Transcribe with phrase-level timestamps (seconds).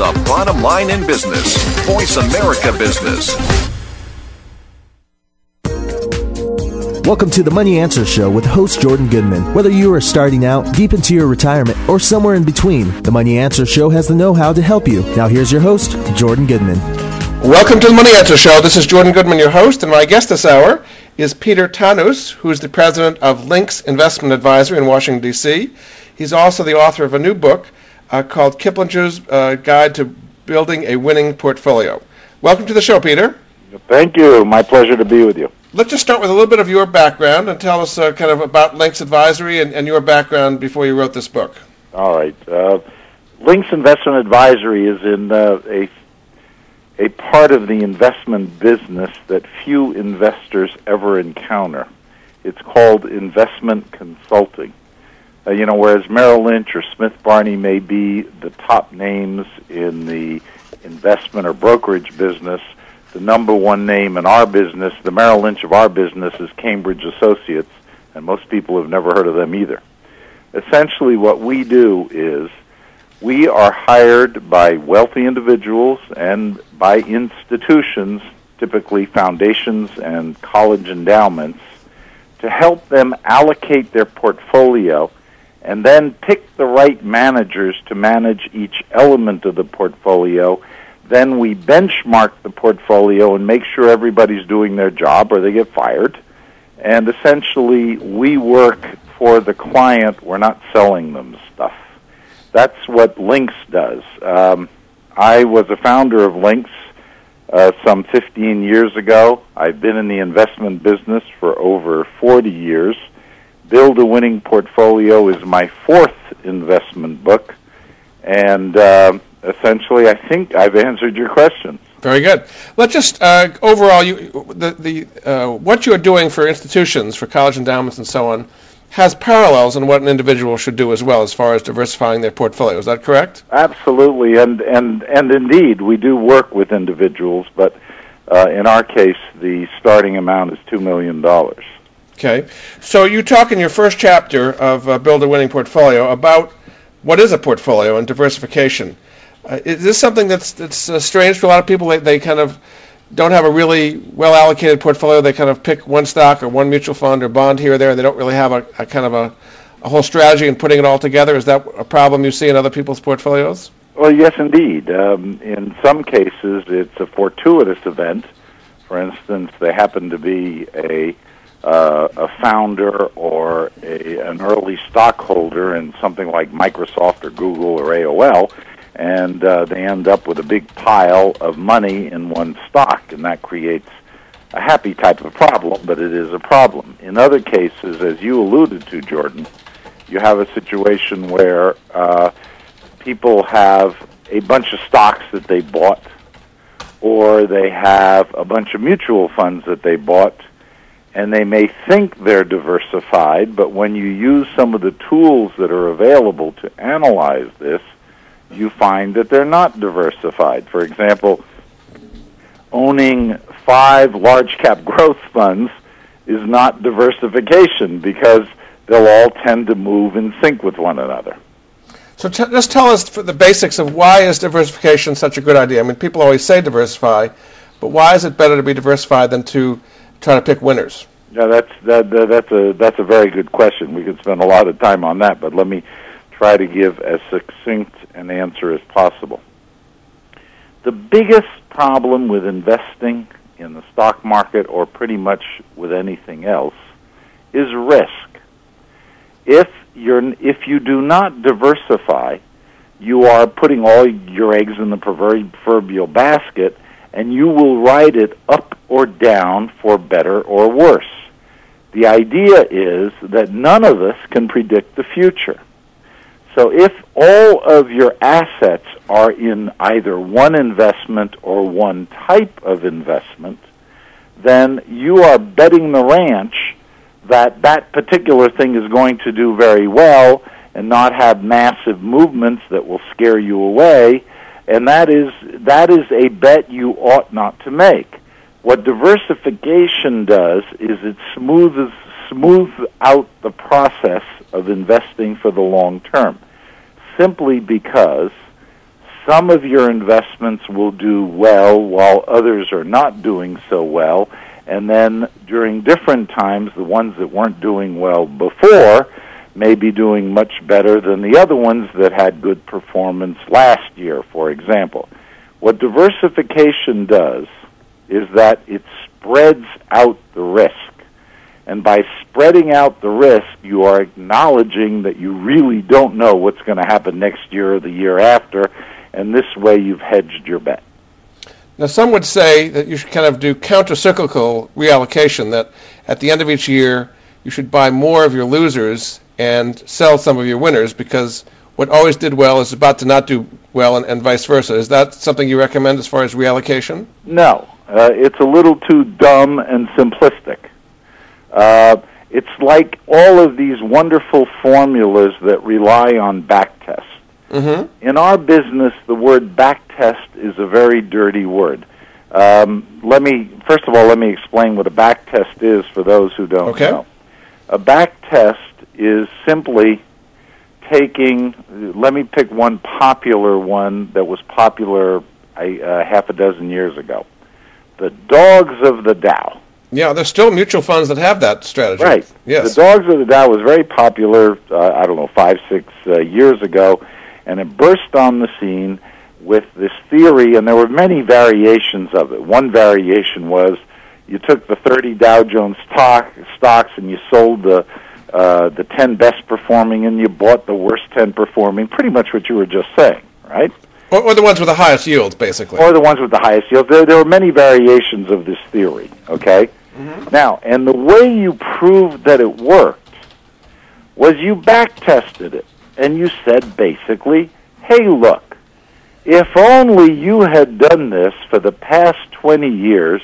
[0.00, 1.62] the bottom line in business.
[1.84, 3.36] Voice America Business.
[7.04, 9.52] Welcome to the Money Answer Show with host Jordan Goodman.
[9.52, 13.36] Whether you are starting out, deep into your retirement, or somewhere in between, the Money
[13.36, 15.02] Answer Show has the know how to help you.
[15.16, 16.78] Now, here's your host, Jordan Goodman.
[17.42, 18.62] Welcome to the Money Answer Show.
[18.62, 20.82] This is Jordan Goodman, your host, and my guest this hour
[21.18, 25.70] is Peter Tanous, who is the president of Lynx Investment Advisory in Washington, D.C.
[26.16, 27.66] He's also the author of a new book
[28.10, 30.04] uh, called Kiplinger's uh, Guide to
[30.46, 32.02] Building a Winning Portfolio.
[32.40, 33.38] Welcome to the show, Peter.
[33.88, 34.44] Thank you.
[34.44, 35.50] My pleasure to be with you.
[35.72, 38.30] Let's just start with a little bit of your background and tell us uh, kind
[38.30, 41.56] of about Lynx Advisory and, and, your background before you wrote this book.
[41.94, 42.34] All right.
[42.48, 42.80] Uh,
[43.40, 45.88] Lynx Investment Advisory is in uh, a
[46.98, 51.88] a part of the investment business that few investors ever encounter.
[52.44, 54.74] It's called investment consulting.
[55.46, 60.06] Uh, you know, whereas Merrill Lynch or Smith Barney may be the top names in
[60.06, 60.42] the
[60.84, 62.60] investment or brokerage business,
[63.12, 67.04] the number one name in our business, the Merrill Lynch of our business, is Cambridge
[67.04, 67.70] Associates,
[68.14, 69.82] and most people have never heard of them either.
[70.52, 72.50] Essentially, what we do is
[73.20, 78.22] we are hired by wealthy individuals and by institutions,
[78.58, 81.60] typically foundations and college endowments,
[82.40, 85.10] to help them allocate their portfolio
[85.62, 90.62] and then pick the right managers to manage each element of the portfolio.
[91.08, 95.72] Then we benchmark the portfolio and make sure everybody's doing their job or they get
[95.72, 96.18] fired.
[96.78, 98.86] And essentially, we work
[99.18, 100.22] for the client.
[100.22, 101.74] We're not selling them stuff
[102.52, 104.02] that's what Lynx does.
[104.22, 104.68] Um,
[105.16, 106.70] I was a founder of Lynx
[107.52, 109.42] uh, some 15 years ago.
[109.56, 112.96] I've been in the investment business for over 40 years.
[113.70, 117.54] Build a Winning Portfolio is my fourth investment book,
[118.24, 121.78] and uh, essentially, I think I've answered your question.
[122.00, 122.44] Very good.
[122.76, 124.16] Let's just uh, overall, you,
[124.48, 128.48] the the uh, what you are doing for institutions, for college endowments, and so on
[128.90, 132.32] has parallels in what an individual should do as well as far as diversifying their
[132.32, 132.76] portfolio.
[132.76, 133.44] Is that correct?
[133.52, 137.76] Absolutely, and and and indeed, we do work with individuals, but
[138.26, 141.64] uh, in our case, the starting amount is two million dollars.
[142.20, 142.48] Okay,
[142.82, 146.52] so you talk in your first chapter of uh, Build a Winning Portfolio about
[147.02, 148.94] what is a portfolio and diversification.
[149.42, 151.88] Uh, is this something that's that's uh, strange to a lot of people?
[151.88, 152.58] They, they kind of
[153.14, 155.22] don't have a really well allocated portfolio.
[155.22, 157.88] They kind of pick one stock or one mutual fund or bond here or there.
[157.88, 159.34] And they don't really have a, a kind of a,
[159.80, 161.36] a whole strategy in putting it all together.
[161.36, 163.70] Is that a problem you see in other people's portfolios?
[163.94, 164.90] Well, yes, indeed.
[164.90, 168.26] Um, in some cases, it's a fortuitous event.
[168.88, 171.16] For instance, they happen to be a
[171.62, 177.86] uh, a founder or a, an early stockholder in something like Microsoft or Google or
[177.86, 178.52] AOL,
[178.96, 183.24] and uh, they end up with a big pile of money in one stock, and
[183.24, 183.88] that creates
[184.52, 186.96] a happy type of problem, but it is a problem.
[187.00, 189.46] In other cases, as you alluded to, Jordan,
[190.08, 192.30] you have a situation where uh,
[192.98, 193.96] people have
[194.30, 196.02] a bunch of stocks that they bought,
[197.00, 200.36] or they have a bunch of mutual funds that they bought,
[201.14, 205.70] and they may think they're diversified, but when you use some of the tools that
[205.70, 207.82] are available to analyze this,
[208.50, 210.68] you find that they're not diversified.
[210.68, 211.44] For example,
[212.72, 215.70] owning five large cap growth funds
[216.26, 218.46] is not diversification because
[218.86, 221.36] they'll all tend to move in sync with one another.
[222.16, 225.80] So t- just tell us the basics of why is diversification such a good idea?
[225.80, 227.28] I mean, people always say diversify,
[227.80, 229.80] but why is it better to be diversified than to
[230.20, 231.06] try to pick winners?
[231.32, 233.94] Yeah, that's that, that that's a that's a very good question.
[233.94, 235.82] We could spend a lot of time on that, but let me
[236.32, 239.40] try to give as succinct an answer as possible.
[240.82, 245.42] The biggest problem with investing in the stock market or pretty much
[245.76, 246.74] with anything else
[247.52, 248.40] is risk.
[249.46, 252.38] If you're if you do not diversify,
[252.98, 256.76] you are putting all your eggs in the proverbial basket
[257.12, 261.04] and you will ride it up or down for better or worse.
[261.92, 265.60] The idea is that none of us can predict the future.
[266.56, 272.84] So if all of your assets are in either one investment or one type of
[272.84, 273.58] investment,
[274.42, 276.54] then you are betting the ranch
[277.28, 280.42] that that particular thing is going to do very well
[280.74, 284.24] and not have massive movements that will scare you away
[284.70, 285.32] and that is
[285.66, 288.14] that is a bet you ought not to make
[288.62, 291.92] what diversification does is it smooths
[292.30, 292.70] smooth
[293.00, 294.22] out the process
[294.52, 296.38] of investing for the long term
[297.18, 298.30] simply because
[299.28, 304.28] some of your investments will do well while others are not doing so well.
[304.66, 309.08] And then during different times, the ones that weren't doing well before
[309.60, 314.22] may be doing much better than the other ones that had good performance last year,
[314.32, 315.06] for example.
[315.60, 317.46] What diversification does
[318.08, 320.72] is that it spreads out the risk.
[321.66, 326.62] And by spreading out the risk, you are acknowledging that you really don't know what's
[326.62, 328.70] going to happen next year or the year after,
[329.12, 330.82] and this way you've hedged your bet.
[331.76, 335.70] Now, some would say that you should kind of do counter-cyclical reallocation, that
[336.08, 337.10] at the end of each year,
[337.44, 341.88] you should buy more of your losers and sell some of your winners because what
[341.88, 344.74] always did well is about to not do well and, and vice versa.
[344.74, 347.06] Is that something you recommend as far as reallocation?
[347.24, 347.66] No.
[347.88, 350.58] Uh, it's a little too dumb and simplistic.
[351.50, 351.96] Uh,
[352.30, 357.06] it's like all of these wonderful formulas that rely on backtest.
[357.48, 358.06] Mm-hmm.
[358.06, 361.86] In our business, the word backtest is a very dirty word.
[362.30, 366.32] Um, let me first of all let me explain what a backtest is for those
[366.34, 366.90] who don't Okay.
[366.90, 367.06] know.
[367.70, 368.58] A back test
[368.94, 370.02] is simply
[370.90, 371.54] taking.
[371.96, 375.22] Let me pick one popular one that was popular
[375.56, 377.26] a, uh, half a dozen years ago.
[377.98, 379.60] The dogs of the Dow.
[379.92, 382.02] Yeah, there's still mutual funds that have that strategy.
[382.02, 382.32] Right.
[382.44, 382.74] Yes.
[382.74, 386.20] The Dogs of the Dow was very popular, uh, I don't know, five, six uh,
[386.20, 387.04] years ago,
[387.46, 389.00] and it burst on the scene
[389.40, 392.42] with this theory, and there were many variations of it.
[392.42, 393.78] One variation was
[394.30, 397.84] you took the 30 Dow Jones stock, stocks and you sold the
[398.32, 402.48] uh, the 10 best performing and you bought the worst 10 performing, pretty much what
[402.48, 403.72] you were just saying, right?
[404.10, 405.78] or, or the ones with the highest yields, basically.
[405.78, 406.88] or the ones with the highest yields.
[406.88, 409.10] There, there are many variations of this theory.
[409.28, 409.68] Okay.
[410.32, 413.10] Now, and the way you proved that it worked
[414.16, 415.66] was you back tested it,
[415.98, 417.50] and you said basically,
[417.82, 418.56] "Hey, look,
[419.26, 423.20] if only you had done this for the past 20 years,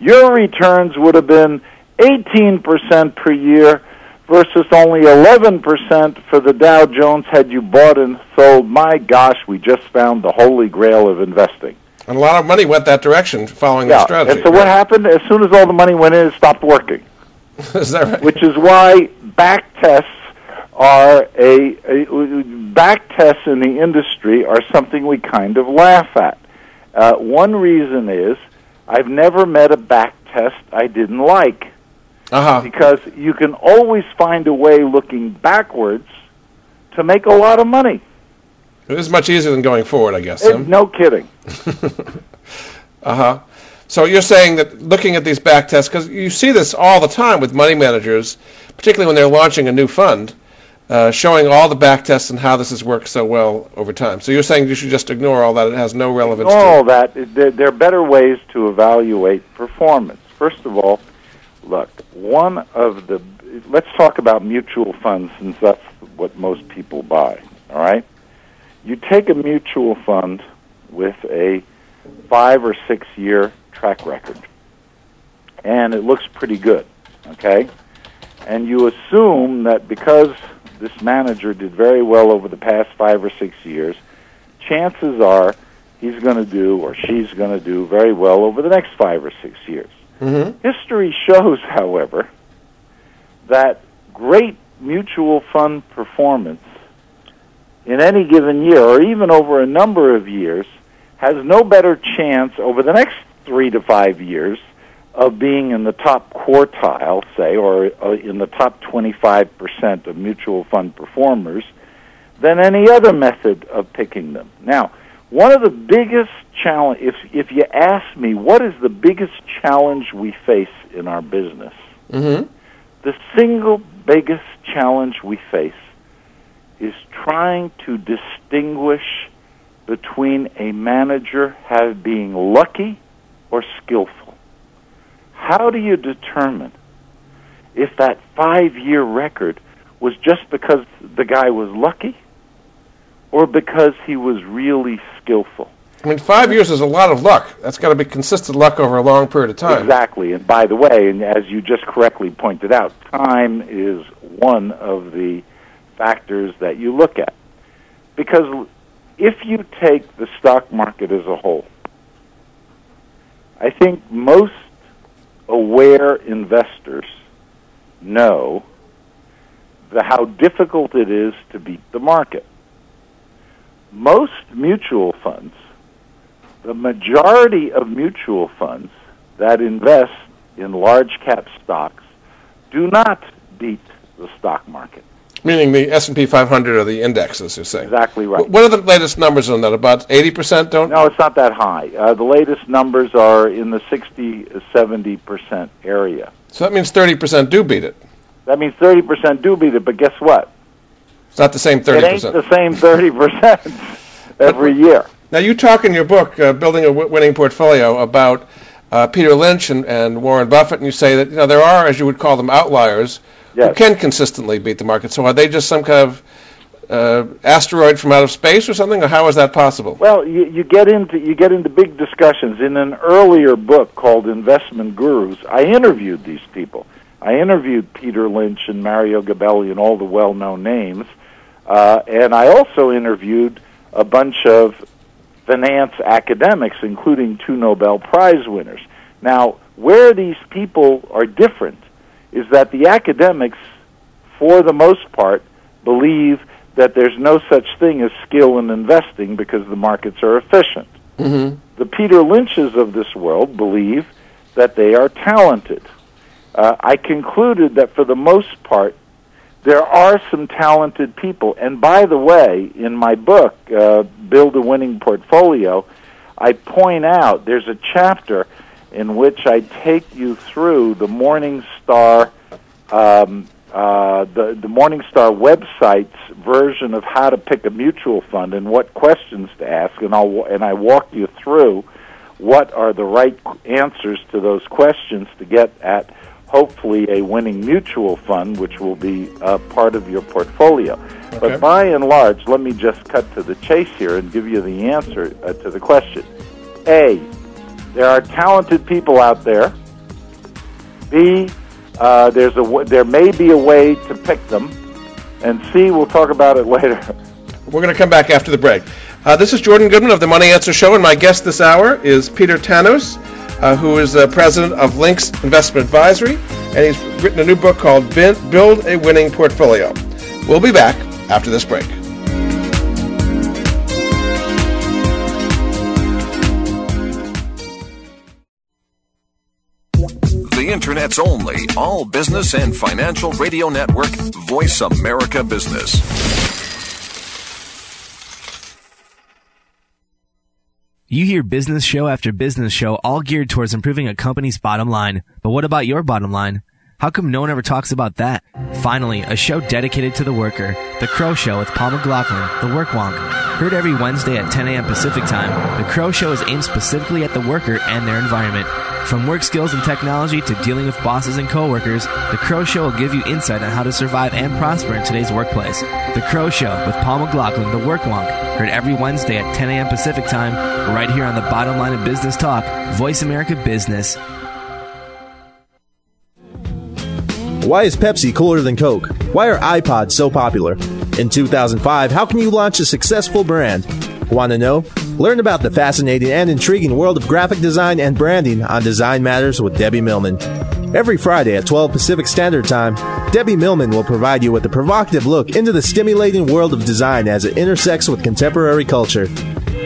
[0.00, 1.60] your returns would have been
[1.98, 3.82] 18% per year."
[4.28, 8.64] Versus only 11% for the Dow Jones had you bought and sold.
[8.68, 11.74] My gosh, we just found the holy grail of investing.
[12.06, 14.04] and a lot of money went that direction following Yeah.
[14.04, 14.36] strategy.
[14.36, 15.04] And so what happened?
[15.08, 17.02] As soon as all the money went in, it stopped working.
[17.74, 18.22] is that right?
[18.22, 20.08] Which is why back tests
[20.74, 22.42] are a, a
[22.72, 26.38] back tests in the industry are something we kind of laugh at.
[26.94, 28.36] Uh, one reason is
[28.90, 31.66] I've never met a back test I didn't like
[32.32, 32.60] Uh-huh.
[32.62, 36.08] because you can always find a way looking backwards
[36.96, 38.00] to make a lot of money.
[38.88, 40.44] It is much easier than going forward, I guess.
[40.44, 41.28] Eh, no kidding.
[43.02, 43.40] Uh-huh.
[43.88, 47.08] So you're saying that looking at these back tests, because you see this all the
[47.08, 48.36] time with money managers,
[48.76, 50.34] particularly when they're launching a new fund,
[50.90, 54.20] uh, showing all the back tests and how this has worked so well over time.
[54.20, 56.50] So you're saying you should just ignore all that; it has no relevance.
[56.50, 60.20] all that there, there are better ways to evaluate performance.
[60.36, 61.00] First of all,
[61.62, 63.22] look, one of the
[63.68, 65.80] let's talk about mutual funds since that's
[66.16, 67.40] what most people buy.
[67.70, 68.04] All right,
[68.84, 70.42] you take a mutual fund
[70.90, 71.62] with a
[72.28, 74.38] five or six year track record,
[75.62, 76.84] and it looks pretty good.
[77.28, 77.68] Okay,
[78.48, 80.34] and you assume that because
[80.80, 83.96] this manager did very well over the past five or six years,
[84.66, 85.54] chances are
[86.00, 89.24] he's going to do or she's going to do very well over the next five
[89.24, 89.90] or six years.
[90.18, 92.28] hmm History shows, however,
[93.48, 93.82] that
[94.14, 96.62] great mutual fund performance
[97.86, 100.66] in any given year, or even over a number of years,
[101.16, 104.58] has no better chance over the next three to five years
[105.20, 110.64] of being in the top quartile, say, or uh, in the top 25% of mutual
[110.64, 111.62] fund performers
[112.40, 114.50] than any other method of picking them.
[114.60, 114.92] Now,
[115.28, 120.12] one of the biggest challenge if if you ask me what is the biggest challenge
[120.12, 121.74] we face in our business?
[122.10, 122.42] Hmm
[123.02, 125.72] the single biggest challenge we face
[126.78, 129.28] is trying to distinguish
[129.86, 132.98] between a manager having being lucky
[133.50, 134.19] or skillful
[135.40, 136.72] how do you determine
[137.74, 139.60] if that 5 year record
[139.98, 142.16] was just because the guy was lucky
[143.32, 145.70] or because he was really skillful
[146.02, 147.60] I mean, five years is a lot of luck.
[147.60, 149.82] That's got to be consistent luck over a long period of time.
[149.82, 150.32] Exactly.
[150.32, 155.12] And by the way, and as you just correctly pointed out, time is one of
[155.12, 155.42] the
[155.98, 157.34] factors that you look at.
[158.16, 158.66] Because
[159.18, 161.66] if you take the stock market as a whole,
[163.60, 164.54] I think most
[165.50, 167.04] aware investors
[168.00, 168.64] know
[169.92, 172.46] the, how difficult it is to beat the market.
[173.92, 175.54] most mutual funds,
[176.62, 178.90] the majority of mutual funds
[179.38, 180.12] that invest
[180.56, 182.04] in large cap stocks
[182.70, 183.22] do not
[183.58, 183.80] beat
[184.18, 185.04] the stock market.
[185.42, 187.84] Meaning the S&P 500 or the indexes, you're saying.
[187.84, 188.46] Exactly right.
[188.46, 189.72] What are the latest numbers on that?
[189.72, 190.90] About 80% don't?
[190.90, 191.88] No, it's not that high.
[191.96, 194.44] Uh, the latest numbers are in the 60,
[194.74, 196.32] 70% area.
[196.48, 197.96] So that means 30% do beat it.
[198.44, 200.50] That means 30% do beat it, but guess what?
[201.30, 201.96] It's not the same 30%.
[201.96, 205.06] It ain't the same 30% every year.
[205.30, 208.48] Now, you talk in your book, uh, Building a w- Winning Portfolio, about
[208.90, 211.86] uh, Peter Lynch and, and Warren Buffett, and you say that you know there are,
[211.86, 213.20] as you would call them, outliers
[213.54, 215.12] who can consistently beat the market.
[215.12, 216.22] So are they just some kind of
[216.90, 219.94] uh, asteroid from out of space or something, or how is that possible?
[219.94, 222.60] Well, you, you get into you get into big discussions.
[222.60, 226.86] In an earlier book called Investment Gurus, I interviewed these people.
[227.22, 231.06] I interviewed Peter Lynch and Mario Gabelli and all the well-known names,
[231.66, 233.60] uh, and I also interviewed
[233.92, 234.74] a bunch of
[235.46, 238.80] finance academics, including two Nobel Prize winners.
[239.20, 241.78] Now, where these people are different
[242.32, 243.58] is that the academics,
[244.38, 245.42] for the most part,
[245.84, 246.40] believe
[246.76, 250.88] that there's no such thing as skill in investing because the markets are efficient.
[251.18, 251.58] Mm-hmm.
[251.76, 254.06] The Peter Lynches of this world believe
[254.54, 255.82] that they are talented.
[256.54, 258.96] Uh, I concluded that for the most part,
[259.62, 261.54] there are some talented people.
[261.60, 265.84] And by the way, in my book, uh, Build a Winning Portfolio,
[266.38, 268.46] I point out there's a chapter
[268.92, 272.30] in which I take you through the Morningstar,
[272.90, 278.68] um, uh, the the Morningstar website's version of how to pick a mutual fund and
[278.68, 281.84] what questions to ask, and I'll and I walk you through
[282.38, 286.10] what are the right answers to those questions to get at
[286.50, 290.94] hopefully a winning mutual fund, which will be uh, part of your portfolio.
[290.94, 291.38] Okay.
[291.38, 294.60] But by and large, let me just cut to the chase here and give you
[294.60, 296.24] the answer uh, to the question.
[296.88, 297.20] A,
[297.94, 299.74] there are talented people out there.
[301.10, 301.48] B,
[301.98, 304.70] uh, there's a w- there may be a way to pick them.
[305.42, 307.00] And C, we'll talk about it later.
[307.66, 308.82] We're going to come back after the break.
[309.24, 311.96] Uh, this is Jordan Goodman of the Money Answer Show, and my guest this hour
[312.02, 313.18] is Peter Tanous,
[313.60, 316.36] uh, who is the president of Lynx Investment Advisory,
[316.74, 319.92] and he's written a new book called Build a Winning Portfolio.
[320.48, 320.96] We'll be back
[321.30, 321.84] after this break.
[330.90, 334.10] Internet's only all business and financial radio network,
[334.48, 335.94] Voice America Business.
[341.06, 345.22] You hear business show after business show all geared towards improving a company's bottom line.
[345.44, 346.62] But what about your bottom line?
[346.98, 348.42] How come no one ever talks about that?
[348.82, 350.76] Finally, a show dedicated to the worker.
[350.98, 353.16] The Crow Show with Paul McLaughlin, the Work Wonk.
[353.58, 354.86] Heard every Wednesday at 10 a.m.
[354.86, 358.66] Pacific Time, the Crow Show is aimed specifically at the worker and their environment.
[359.06, 362.98] From work skills and technology to dealing with bosses and coworkers, the Crow Show will
[362.98, 365.80] give you insight on how to survive and prosper in today's workplace.
[365.80, 368.30] The Crow Show with Paul McLaughlin, the Work Wonk.
[368.56, 369.88] Heard every Wednesday at 10 a.m.
[369.88, 370.54] Pacific Time,
[370.94, 372.64] right here on the bottom line of business talk,
[372.94, 374.16] Voice America Business.
[377.66, 379.08] Why is Pepsi cooler than Coke?
[379.32, 380.74] Why are iPods so popular?
[381.18, 383.86] In 2005, how can you launch a successful brand?
[384.30, 384.84] Want to know?
[385.20, 389.60] Learn about the fascinating and intriguing world of graphic design and branding on Design Matters
[389.60, 390.38] with Debbie Millman.
[390.96, 392.94] Every Friday at 12 Pacific Standard Time,
[393.30, 397.28] Debbie Millman will provide you with a provocative look into the stimulating world of design
[397.28, 399.26] as it intersects with contemporary culture.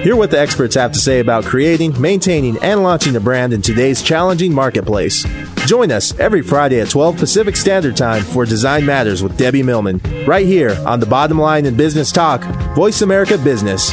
[0.05, 3.61] Hear what the experts have to say about creating, maintaining, and launching a brand in
[3.61, 5.27] today's challenging marketplace.
[5.67, 10.01] Join us every Friday at 12 Pacific Standard Time for Design Matters with Debbie Millman,
[10.29, 12.45] right here on the Bottom Line in Business Talk,
[12.77, 13.93] Voice America Business.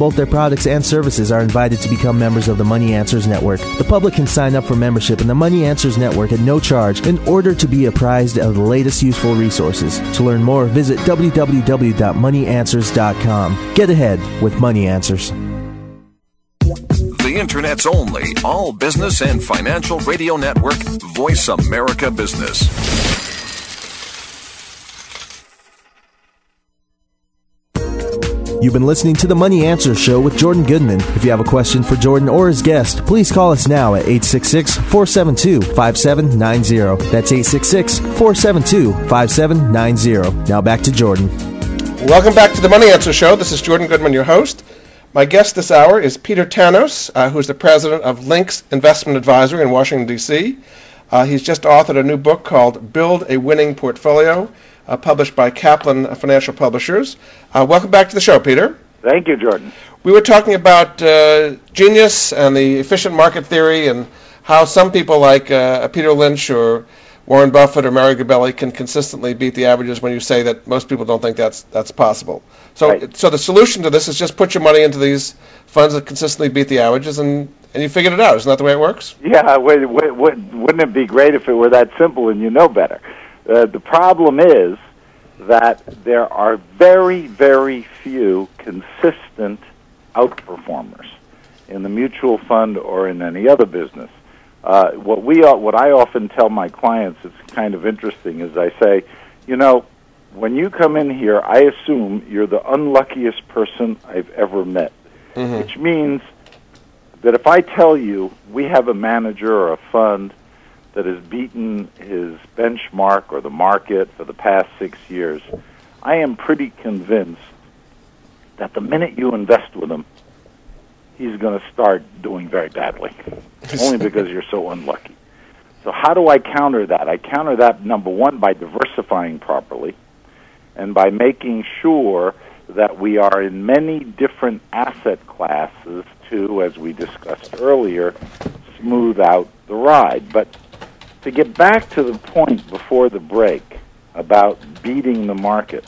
[0.00, 3.60] both their products and services are invited to become members of the Money Answers Network.
[3.76, 7.06] The public can sign up for membership in the Money Answers Network at no charge
[7.06, 9.98] in order to be apprised of the latest useful resources.
[10.16, 13.74] To learn more, visit www.moneyanswers.com.
[13.74, 15.32] Get ahead with Money Answers.
[16.60, 20.78] The Internet's only all business and financial radio network,
[21.14, 23.19] Voice America Business.
[28.62, 31.00] You've been listening to the Money Answer Show with Jordan Goodman.
[31.16, 34.02] If you have a question for Jordan or his guest, please call us now at
[34.02, 37.10] 866 472 5790.
[37.10, 40.50] That's 866 472 5790.
[40.50, 41.34] Now back to Jordan.
[42.06, 43.34] Welcome back to the Money Answer Show.
[43.34, 44.62] This is Jordan Goodman, your host.
[45.14, 49.62] My guest this hour is Peter Tanous, uh, who's the president of Lynx Investment Advisory
[49.62, 50.58] in Washington, D.C.
[51.10, 54.52] Uh, he's just authored a new book called Build a Winning Portfolio,
[54.90, 57.16] uh, published by Kaplan Financial Publishers.
[57.54, 58.76] Uh, welcome back to the show, Peter.
[59.02, 59.72] Thank you, Jordan.
[60.02, 64.06] We were talking about uh, genius and the efficient market theory and
[64.42, 66.86] how some people like uh, Peter Lynch or
[67.24, 70.88] Warren Buffett or Mario Gabelli can consistently beat the averages when you say that most
[70.88, 72.42] people don't think that's that's possible.
[72.74, 73.16] So Right.
[73.16, 75.34] so the solution to this is just put your money into these
[75.66, 78.36] funds that consistently beat the averages and, and you figured it out.
[78.36, 79.14] Isn't that the way it works?
[79.22, 82.50] Yeah, wait, wait, wait, wouldn't it be great if it were that simple and you
[82.50, 83.00] know better?
[83.50, 84.78] Uh, the problem is
[85.40, 89.58] that there are very, very few consistent
[90.14, 91.08] outperformers
[91.68, 94.10] in the mutual fund or in any other business.
[94.62, 98.56] Uh, what we, uh, what I often tell my clients, it's kind of interesting, is
[98.56, 99.02] I say,
[99.48, 99.84] you know,
[100.32, 104.92] when you come in here, I assume you're the unluckiest person I've ever met,
[105.58, 106.22] which means
[107.22, 110.32] that if I tell you we have a manager or a fund
[111.00, 115.40] that has beaten his benchmark or the market for the past six years,
[116.02, 117.40] I am pretty convinced
[118.58, 120.04] that the minute you invest with him,
[121.16, 123.16] he's going to start doing very badly,
[123.80, 125.16] only because you're so unlucky.
[125.84, 127.08] So, how do I counter that?
[127.08, 129.96] I counter that, number one, by diversifying properly
[130.76, 132.34] and by making sure
[132.68, 138.14] that we are in many different asset classes to, as we discussed earlier,
[138.78, 140.30] smooth out the ride.
[140.30, 140.48] But
[141.22, 143.62] to get back to the point before the break
[144.14, 145.84] about beating the market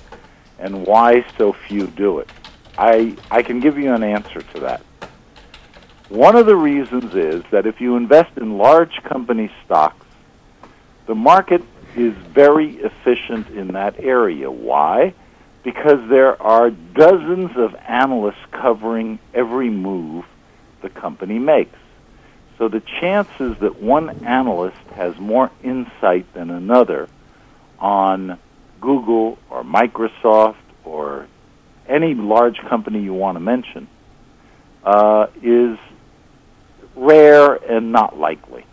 [0.58, 2.28] and why so few do it,
[2.76, 4.82] I, I can give you an answer to that.
[6.08, 10.06] One of the reasons is that if you invest in large company stocks,
[11.06, 11.62] the market
[11.96, 14.50] is very efficient in that area.
[14.50, 15.14] Why?
[15.64, 20.24] Because there are dozens of analysts covering every move
[20.82, 21.78] the company makes.
[22.62, 27.08] So the chances that one analyst has more insight than another
[27.80, 28.38] on
[28.80, 31.26] Google or Microsoft or
[31.88, 33.88] any large company you want to mention
[34.84, 35.76] uh, is
[36.94, 38.64] rare and not likely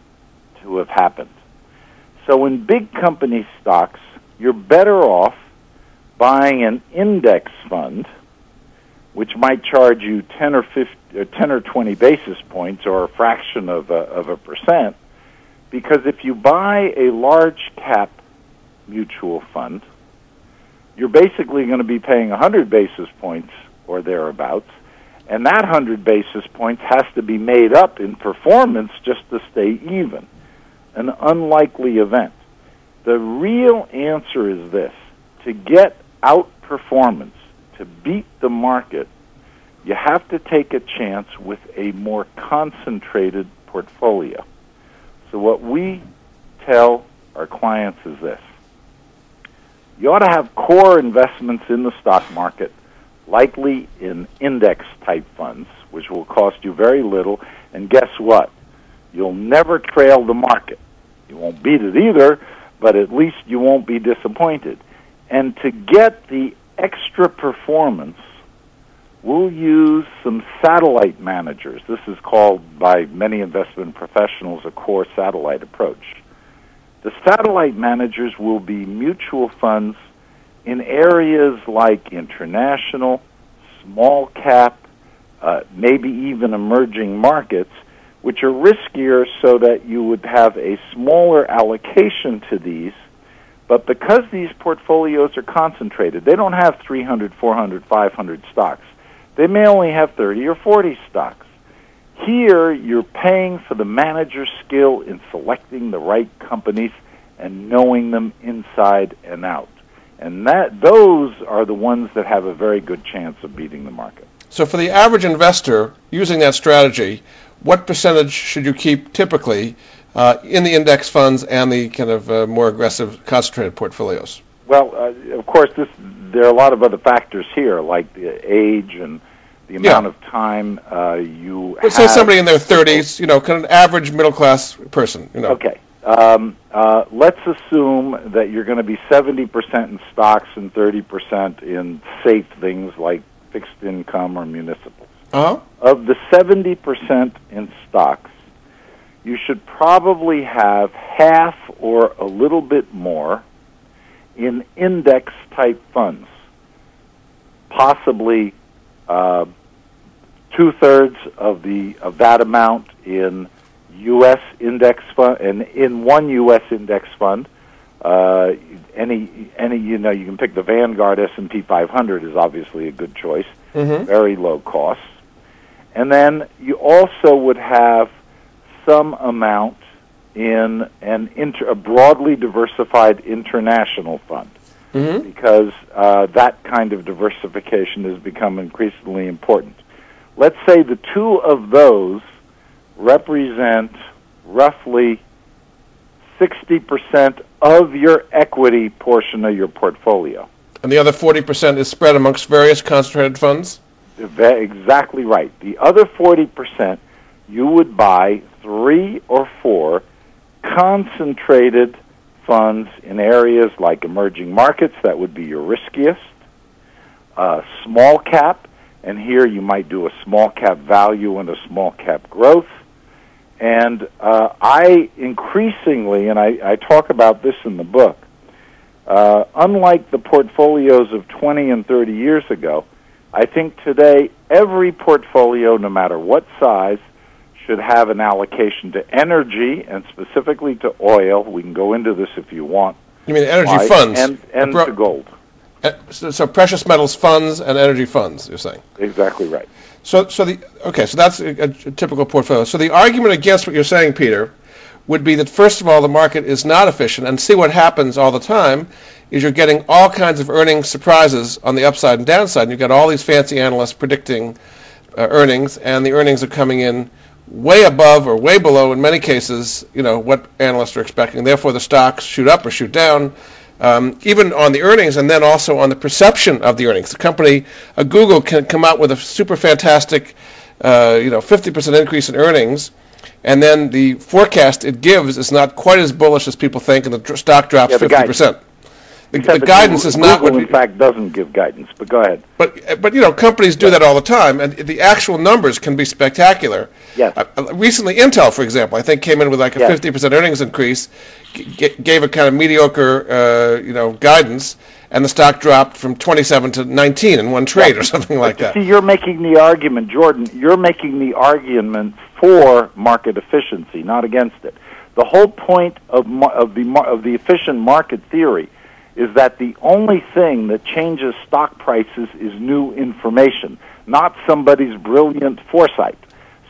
[0.62, 1.34] to have happened.
[2.28, 4.00] So in big company stocks,
[4.38, 5.34] you're better off
[6.20, 8.06] buying an index fund,
[9.14, 13.06] which might charge you 10 or 50, or Uh, 10 or 20 basis points or
[13.06, 14.96] a fraction of a, of a percent,
[15.72, 18.12] because if you buy a large cap
[18.88, 19.82] mutual fund,
[20.96, 23.52] you're basically going to be paying 100 basis points
[23.88, 24.70] or thereabouts,
[25.28, 29.72] and that 100 basis points has to be made up in performance just to stay
[29.72, 30.28] even.
[30.94, 32.34] An unlikely event.
[33.06, 34.94] The real answer is this
[35.46, 37.32] to get outperformance,
[37.80, 39.08] to beat the market,
[39.90, 44.46] you have to take a chance with a more concentrated portfolio.
[45.32, 46.04] So, what we
[46.64, 48.40] tell our clients is this
[50.00, 52.72] you ought to have core investments in the stock market,
[53.28, 57.42] likely in index type funds, which will cost you very little.
[57.74, 58.52] And guess what?
[59.12, 60.80] You'll never trail the market.
[61.28, 62.40] You won't beat it either,
[62.80, 64.78] but at least you won't be disappointed.
[65.32, 68.18] And to get the extra performance,
[69.24, 71.82] we'll use some satellite managers.
[71.88, 76.16] This is called by many investment professionals a core satellite approach.
[77.04, 79.98] The satellite managers will be mutual funds
[80.66, 83.22] in areas like international,
[83.84, 84.78] small cap,
[85.42, 87.72] uh, maybe even emerging markets,
[88.22, 92.92] which are riskier so that you would have a smaller allocation to these.
[93.70, 98.84] But because these portfolios are concentrated, they don't have 300, 400, 500 stocks.
[99.36, 101.46] They may only have 30 or 40 stocks.
[102.26, 106.92] Here, you're paying for the manager's skill in selecting the right companies
[107.38, 109.70] and knowing them inside and out.
[110.20, 113.92] And that those are the ones that have a very good chance of beating the
[113.92, 114.28] market.
[114.50, 117.24] So for the average investor using that strategy,
[117.62, 119.76] what percentage should you keep typically
[120.14, 124.42] uh, in the index funds and the kind of uh, more aggressive concentrated portfolios?
[124.70, 125.90] Well, uh, of course, this
[126.32, 129.20] there are a lot of other factors here, like the age and
[129.68, 130.10] the amount Yeah.
[130.10, 131.78] of time uh, you.
[131.82, 135.42] Let's say somebody in their 30s, you know, kind of average middle class person, you
[135.42, 135.50] know.
[135.50, 135.80] Okay.
[136.04, 139.50] Um, uh, let's assume that you're going to be 70%
[139.90, 145.10] in stocks and 30% in safe things like fixed income or municipals.
[145.34, 145.60] Uh-huh.
[145.82, 148.30] Of the 70% in stocks,
[149.24, 153.44] you should probably have half or a little bit more
[154.40, 156.28] in index type funds.
[157.70, 158.54] Possibly
[159.08, 159.46] uh,
[160.58, 163.48] two thirds of the of that amount in
[163.98, 164.40] U.S.
[164.60, 166.64] index fund and in one U.S.
[166.72, 167.48] index fund.
[168.02, 168.54] Uh,
[168.96, 172.88] any any you know you can pick the Vanguard S and P 500 is obviously
[172.88, 174.06] a good choice, Mhm.
[174.06, 175.02] very low cost,
[175.94, 178.10] and then you also would have
[178.88, 179.76] some amount
[180.36, 184.50] in an inter, a broadly diversified international fund
[184.94, 185.24] Mhm.
[185.24, 189.76] because uh, that kind of diversification has become increasingly important.
[190.38, 192.22] Let's say the two of those
[192.98, 193.92] represent
[194.46, 195.20] roughly
[196.40, 200.48] 60% of your equity portion of your portfolio.
[200.82, 203.80] And the other 40% is spread amongst various concentrated funds?
[204.18, 205.52] Exactly right.
[205.60, 207.00] The other 40%,
[207.50, 210.04] you would buy three or four
[210.80, 211.98] concentrated
[212.48, 216.20] funds in areas like emerging markets, that would be your riskiest,
[217.36, 218.68] uh, small cap,
[219.04, 222.68] and here you might do a small cap value and a small cap growth.
[223.60, 228.18] And uh, I increasingly, and I, I talk about this in the book,
[229.06, 232.86] uh, unlike the portfolios of 20 and 30 years ago,
[233.34, 237.00] I think today every portfolio, no matter what size,
[237.66, 241.44] should have an allocation to energy and specifically to oil.
[241.44, 242.98] We can go into this if you want.
[243.28, 243.88] You mean energy Why?
[243.88, 244.20] funds?
[244.20, 245.28] And, and Bro- to gold.
[245.84, 248.82] Uh, So, so precious metals funds and energy funds, you're saying?
[248.98, 249.70] Exactly right.
[250.04, 252.64] So, so the okay, so that's a, a typical portfolio.
[252.64, 254.54] So the argument against what you're saying, Peter,
[255.08, 258.18] would be that first of all, the market is not efficient, and see what happens
[258.18, 258.88] all the time
[259.32, 262.64] is you're getting all kinds of earnings surprises on the upside and downside.
[262.64, 264.58] And you've got all these fancy analysts predicting
[265.18, 267.10] uh, earnings, and the earnings are coming in
[267.50, 271.44] way above or way below, in many cases, you know what analysts are expecting.
[271.44, 273.34] Therefore, the stocks shoot up or shoot down.
[273.82, 277.12] Um, even on the earnings, and then also on the perception of the earnings.
[277.12, 277.64] The company,
[277.96, 280.36] uh, Google, can come out with a super fantastic,
[280.82, 282.92] uh, you know, 50% increase in earnings,
[283.42, 287.16] and then the forecast it gives is not quite as bullish as people think, and
[287.16, 288.60] the stock drops Yeah, the 50%.
[289.32, 291.90] The, the guidance Google, is not Google, what in fact, doesn't give guidance.
[291.98, 292.44] But go ahead.
[292.58, 295.96] but but you know companies do that all the time, and the actual numbers can
[295.96, 296.90] be spectacular.
[297.16, 297.38] Yes.
[297.38, 299.92] Uh, recently, Intel, for example, I think came in with like a Yes.
[299.92, 301.10] fifty percent earnings increase,
[301.54, 304.78] g- gave a kind of mediocre uh, you know guidance,
[305.12, 308.58] and the stock dropped from twenty seven to nineteen in one trade or something like
[308.58, 308.74] that.
[308.74, 310.48] See, you're making the argument, Jordan.
[310.54, 314.74] You're making the argument for market efficiency, not against it.
[315.14, 318.70] The whole point of of the of the efficient market theory
[319.20, 323.78] is that the only thing that changes stock prices is new information,
[324.08, 326.18] not somebody's brilliant foresight.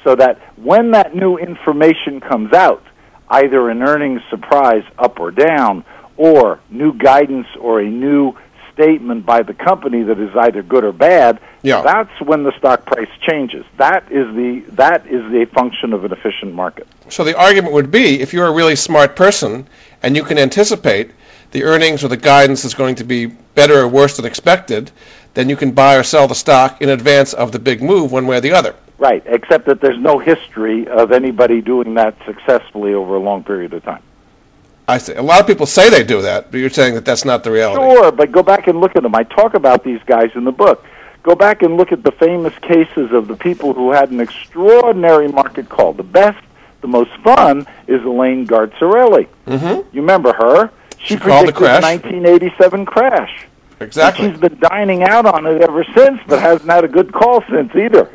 [0.03, 2.83] So that when that new information comes out,
[3.29, 5.85] either an earnings surprise up or down,
[6.17, 8.33] or new guidance or a new
[8.73, 11.81] statement by the company that is either good or bad, Yeah.
[11.81, 13.65] that's when the stock price changes.
[13.77, 16.87] That is the that is the function of an efficient market.
[17.09, 19.67] So the argument would be, if you're a really smart person
[20.01, 21.11] and you can anticipate
[21.51, 24.91] the earnings or the guidance is going to be better or worse than expected,
[25.33, 28.27] then you can buy or sell the stock in advance of the big move, one
[28.27, 28.75] way or the other.
[28.97, 33.73] Right, except that there's no history of anybody doing that successfully over a long period
[33.73, 34.03] of time.
[34.87, 35.13] I see.
[35.13, 37.51] a lot of people say they do that, but you're saying that that's not the
[37.51, 37.79] reality.
[37.79, 39.13] Sure, but go back and look at them.
[39.13, 40.83] I talk about these guys in the book.
[41.21, 45.27] Go back and look at the famous cases of the people who had an extraordinary
[45.27, 45.93] market call.
[45.93, 46.43] The best,
[46.81, 49.27] the most fun is Elaine Garzarelli.
[49.45, 49.95] Mm-hmm.
[49.95, 50.71] You remember her?
[51.03, 51.81] She called the crash.
[51.81, 53.47] 1987 crash.
[53.79, 54.25] Exactly.
[54.25, 57.43] And she's been dining out on it ever since, but hasn't had a good call
[57.49, 58.09] since either.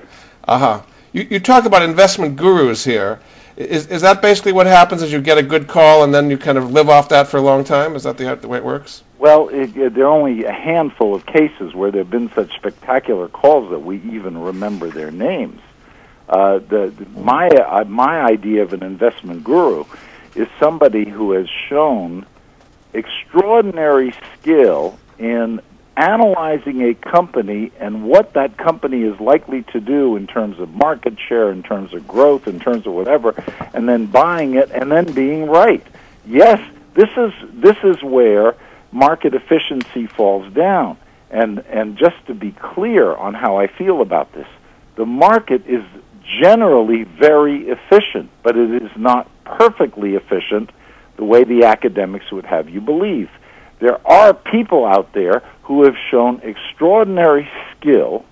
[0.47, 0.83] Uh huh.
[1.12, 3.20] You, you talk about investment gurus here.
[3.57, 5.03] Is, is that basically what happens?
[5.03, 7.37] Is you get a good call and then you kind of live off that for
[7.37, 7.94] a long time?
[7.94, 9.05] Is that the, the way it works?
[9.18, 12.55] Well, it, it, there are only a handful of cases where there have been such
[12.57, 15.61] spectacular calls that we even remember their names.
[16.29, 19.85] Uh, the, the, my uh, my idea of an investment guru
[20.35, 22.27] is somebody who has shown
[22.95, 25.61] extraordinary skill in
[25.97, 31.15] analyzing a company and what that company is likely to do in terms of market
[31.29, 33.35] share, in terms of growth, in terms of whatever,
[33.75, 35.87] and then buying it and then being right.
[36.27, 36.61] Yes,
[36.95, 38.57] this is this is where
[38.93, 40.97] market efficiency falls down.
[41.31, 44.47] And and just to be clear on how I feel about this,
[44.97, 45.85] the market is
[46.41, 50.71] generally very efficient, but it is not perfectly efficient
[51.16, 53.31] the way the academics would have you believe.
[53.81, 58.24] There are people out there who have shown extraordinary skill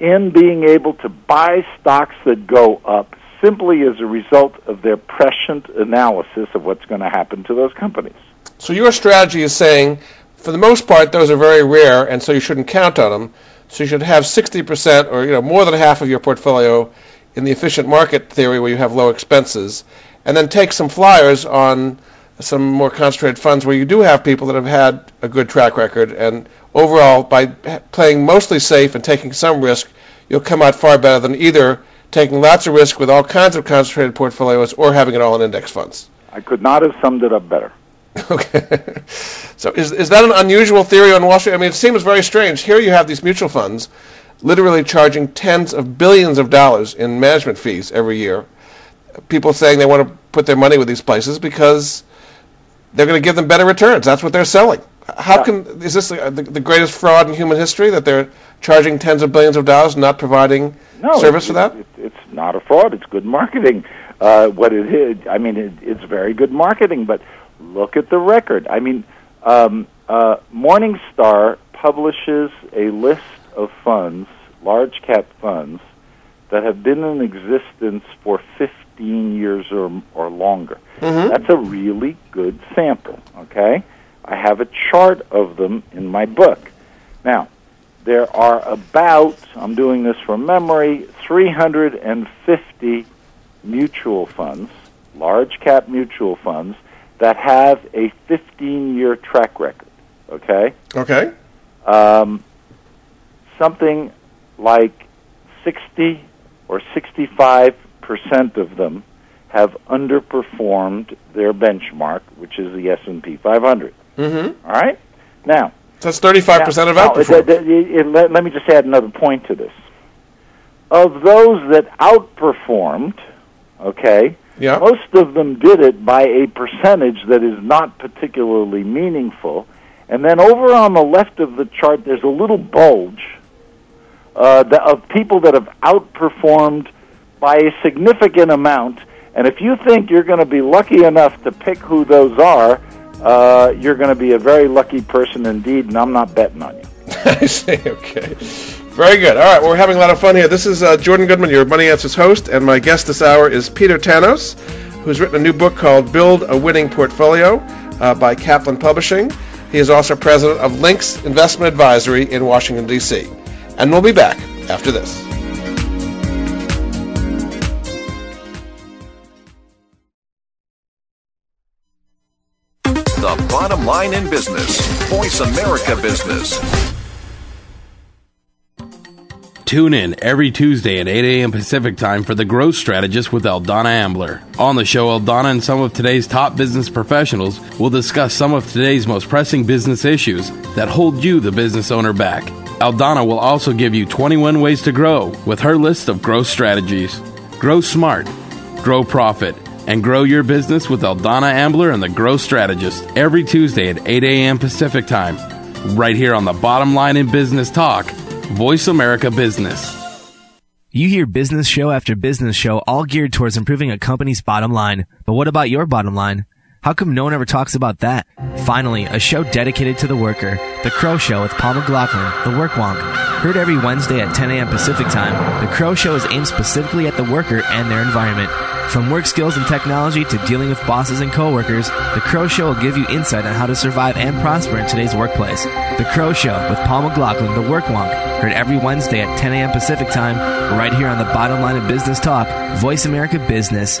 [0.00, 4.96] in being able to buy stocks that go up simply as a result of their
[4.96, 8.16] prescient analysis of what's going to happen to those companies.
[8.58, 9.98] So your strategy is saying,
[10.36, 13.34] for the most part, those are very rare, and so you shouldn't count on them.
[13.68, 16.92] So you should have 60% or you know more than half of your portfolio
[17.34, 19.84] in the efficient market theory where you have low expenses,
[20.24, 21.98] and then take some flyers on
[22.40, 25.76] some more concentrated funds where you do have people that have had a good track
[25.76, 29.88] record, and overall, by playing mostly safe and taking some risk,
[30.28, 33.64] you'll come out far better than either taking lots of risk with all kinds of
[33.64, 36.08] concentrated portfolios or having it all in index funds.
[36.32, 37.72] I could not have summed it up better.
[38.30, 39.02] Okay.
[39.56, 41.54] so is, is that an unusual theory on Wall Street?
[41.54, 42.62] I mean, it seems very strange.
[42.62, 43.88] Here you have these mutual funds
[44.40, 48.44] literally charging tens of billions of dollars in management fees every year.
[49.28, 52.02] People saying they want to put their money with these places because
[52.94, 54.04] they're going to give them better returns.
[54.04, 54.80] That's what they're selling.
[55.18, 55.42] How yeah.
[55.42, 58.30] can is this the, the, greatest fraud in human history that they're
[58.62, 61.76] charging tens of billions of dollars and not providing no, service for that?
[61.76, 62.94] It, it's not a fraud.
[62.94, 63.84] It's good marketing.
[64.18, 67.04] Uh, what it is, I mean, it, it's very good marketing.
[67.04, 67.20] But
[67.60, 68.66] look at the record.
[68.68, 69.04] I mean,
[69.42, 73.20] um, uh, Morningstar publishes a list
[73.54, 74.28] of funds,
[74.62, 75.82] large cap funds,
[76.50, 78.40] that have been in existence for
[78.96, 80.78] 15 years or, or longer.
[81.00, 81.28] Mm-hmm.
[81.28, 83.82] That's a really good sample, okay?
[84.24, 86.70] I have a chart of them in my book.
[87.24, 87.48] Now,
[88.04, 93.06] there are about, I'm doing this from memory, 350
[93.62, 94.70] mutual funds,
[95.16, 96.76] large cap mutual funds,
[97.18, 99.88] that have a 15 year track record.
[100.30, 100.74] Okay?
[100.94, 101.32] Okay.
[101.86, 102.42] Um,
[103.58, 104.12] something
[104.58, 105.06] like
[105.64, 106.24] 60
[106.68, 107.76] or 65
[108.06, 109.04] percent of them
[109.48, 113.94] have underperformed their benchmark, which is the S&P 500.
[114.16, 114.66] Mm-hmm.
[114.66, 114.98] All right?
[115.46, 118.12] Now, that's 35% of outperform.
[118.12, 119.72] let, let me just add another point to this.
[120.90, 123.18] Of those that outperformed,
[123.80, 124.78] okay, yeah.
[124.78, 129.66] most of them did it by a percentage that is not particularly meaningful.
[130.08, 133.24] And then over on the left of the chart, there's a little bulge
[134.36, 136.88] uh, of people that have outperformed
[137.44, 138.98] by a significant amount.
[139.34, 142.80] And if you think you're going to be lucky enough to pick who those are,
[143.20, 146.74] uh, you're going to be a very lucky person indeed, and I'm not betting on
[146.74, 146.84] you.
[147.26, 147.74] I see.
[147.86, 148.34] Okay.
[148.96, 149.36] Very good.
[149.36, 150.48] All right, we're having a lot of fun here.
[150.48, 153.68] This is uh, Jordan Goodman, your Money Answers host, and my guest this hour is
[153.68, 154.58] Peter Tanous,
[155.02, 157.58] who's written a new book called Build a Winning Portfolio
[158.00, 159.30] uh, by Kaplan Publishing.
[159.70, 163.28] He is also president of Lynx Investment Advisory in Washington, D.C.
[163.76, 165.43] And we'll be back after this.
[173.64, 174.78] Bottom line in business.
[175.08, 176.60] Voice America Business.
[179.64, 181.50] Tune in every Tuesday at 8 a.m.
[181.50, 184.42] Pacific Time for The Growth Strategist with Aldonna Ambler.
[184.58, 188.70] On the show, Aldonna and some of today's top business professionals will discuss some of
[188.70, 192.42] today's most pressing business issues that hold you, the business owner, back.
[192.82, 197.18] Aldonna will also give you 21 ways to grow with her list of growth strategies.
[197.58, 198.28] Grow smart,
[198.82, 203.90] grow profit, and grow your business with Aldonna Ambler and the Growth Strategist every Tuesday
[203.90, 204.58] at 8 a.m.
[204.58, 205.36] Pacific Time,
[205.96, 210.04] right here on the Bottom Line in Business Talk, Voice America Business.
[210.90, 215.06] You hear business show after business show all geared towards improving a company's bottom line.
[215.26, 216.46] But what about your bottom line?
[216.82, 218.26] How come no one ever talks about that?
[218.58, 222.72] Finally, a show dedicated to the worker, The Crow Show with Paul McLaughlin, The Work
[222.72, 223.00] Wonk.
[223.40, 224.68] Heard every Wednesday at 10 a.m.
[224.68, 228.50] Pacific Time, The Crow Show is aimed specifically at the worker and their environment.
[228.90, 232.80] From work skills and technology to dealing with bosses and coworkers, The Crow Show will
[232.80, 235.64] give you insight on how to survive and prosper in today's workplace.
[235.64, 238.12] The Crow Show with Paul McLaughlin, The Work Wonk.
[238.40, 239.72] Heard every Wednesday at 10 a.m.
[239.72, 240.36] Pacific Time,
[240.78, 242.46] right here on the bottom line of business talk,
[242.78, 244.00] Voice America Business.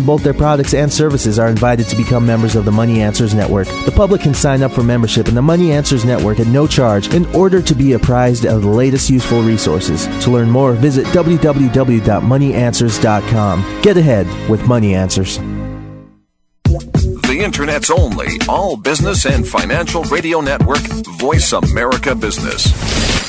[0.01, 3.35] in both their products and services are invited to become members of the Money Answers
[3.35, 3.67] Network.
[3.85, 7.13] The public can sign up for membership in the Money Answers Network at no charge
[7.13, 10.07] in order to be apprised of the latest useful resources.
[10.23, 13.81] To learn more, visit www.moneyanswers.com.
[13.81, 15.37] Get ahead with Money Answers.
[17.27, 20.81] The Internet's only all business and financial radio network,
[21.19, 23.20] Voice America Business.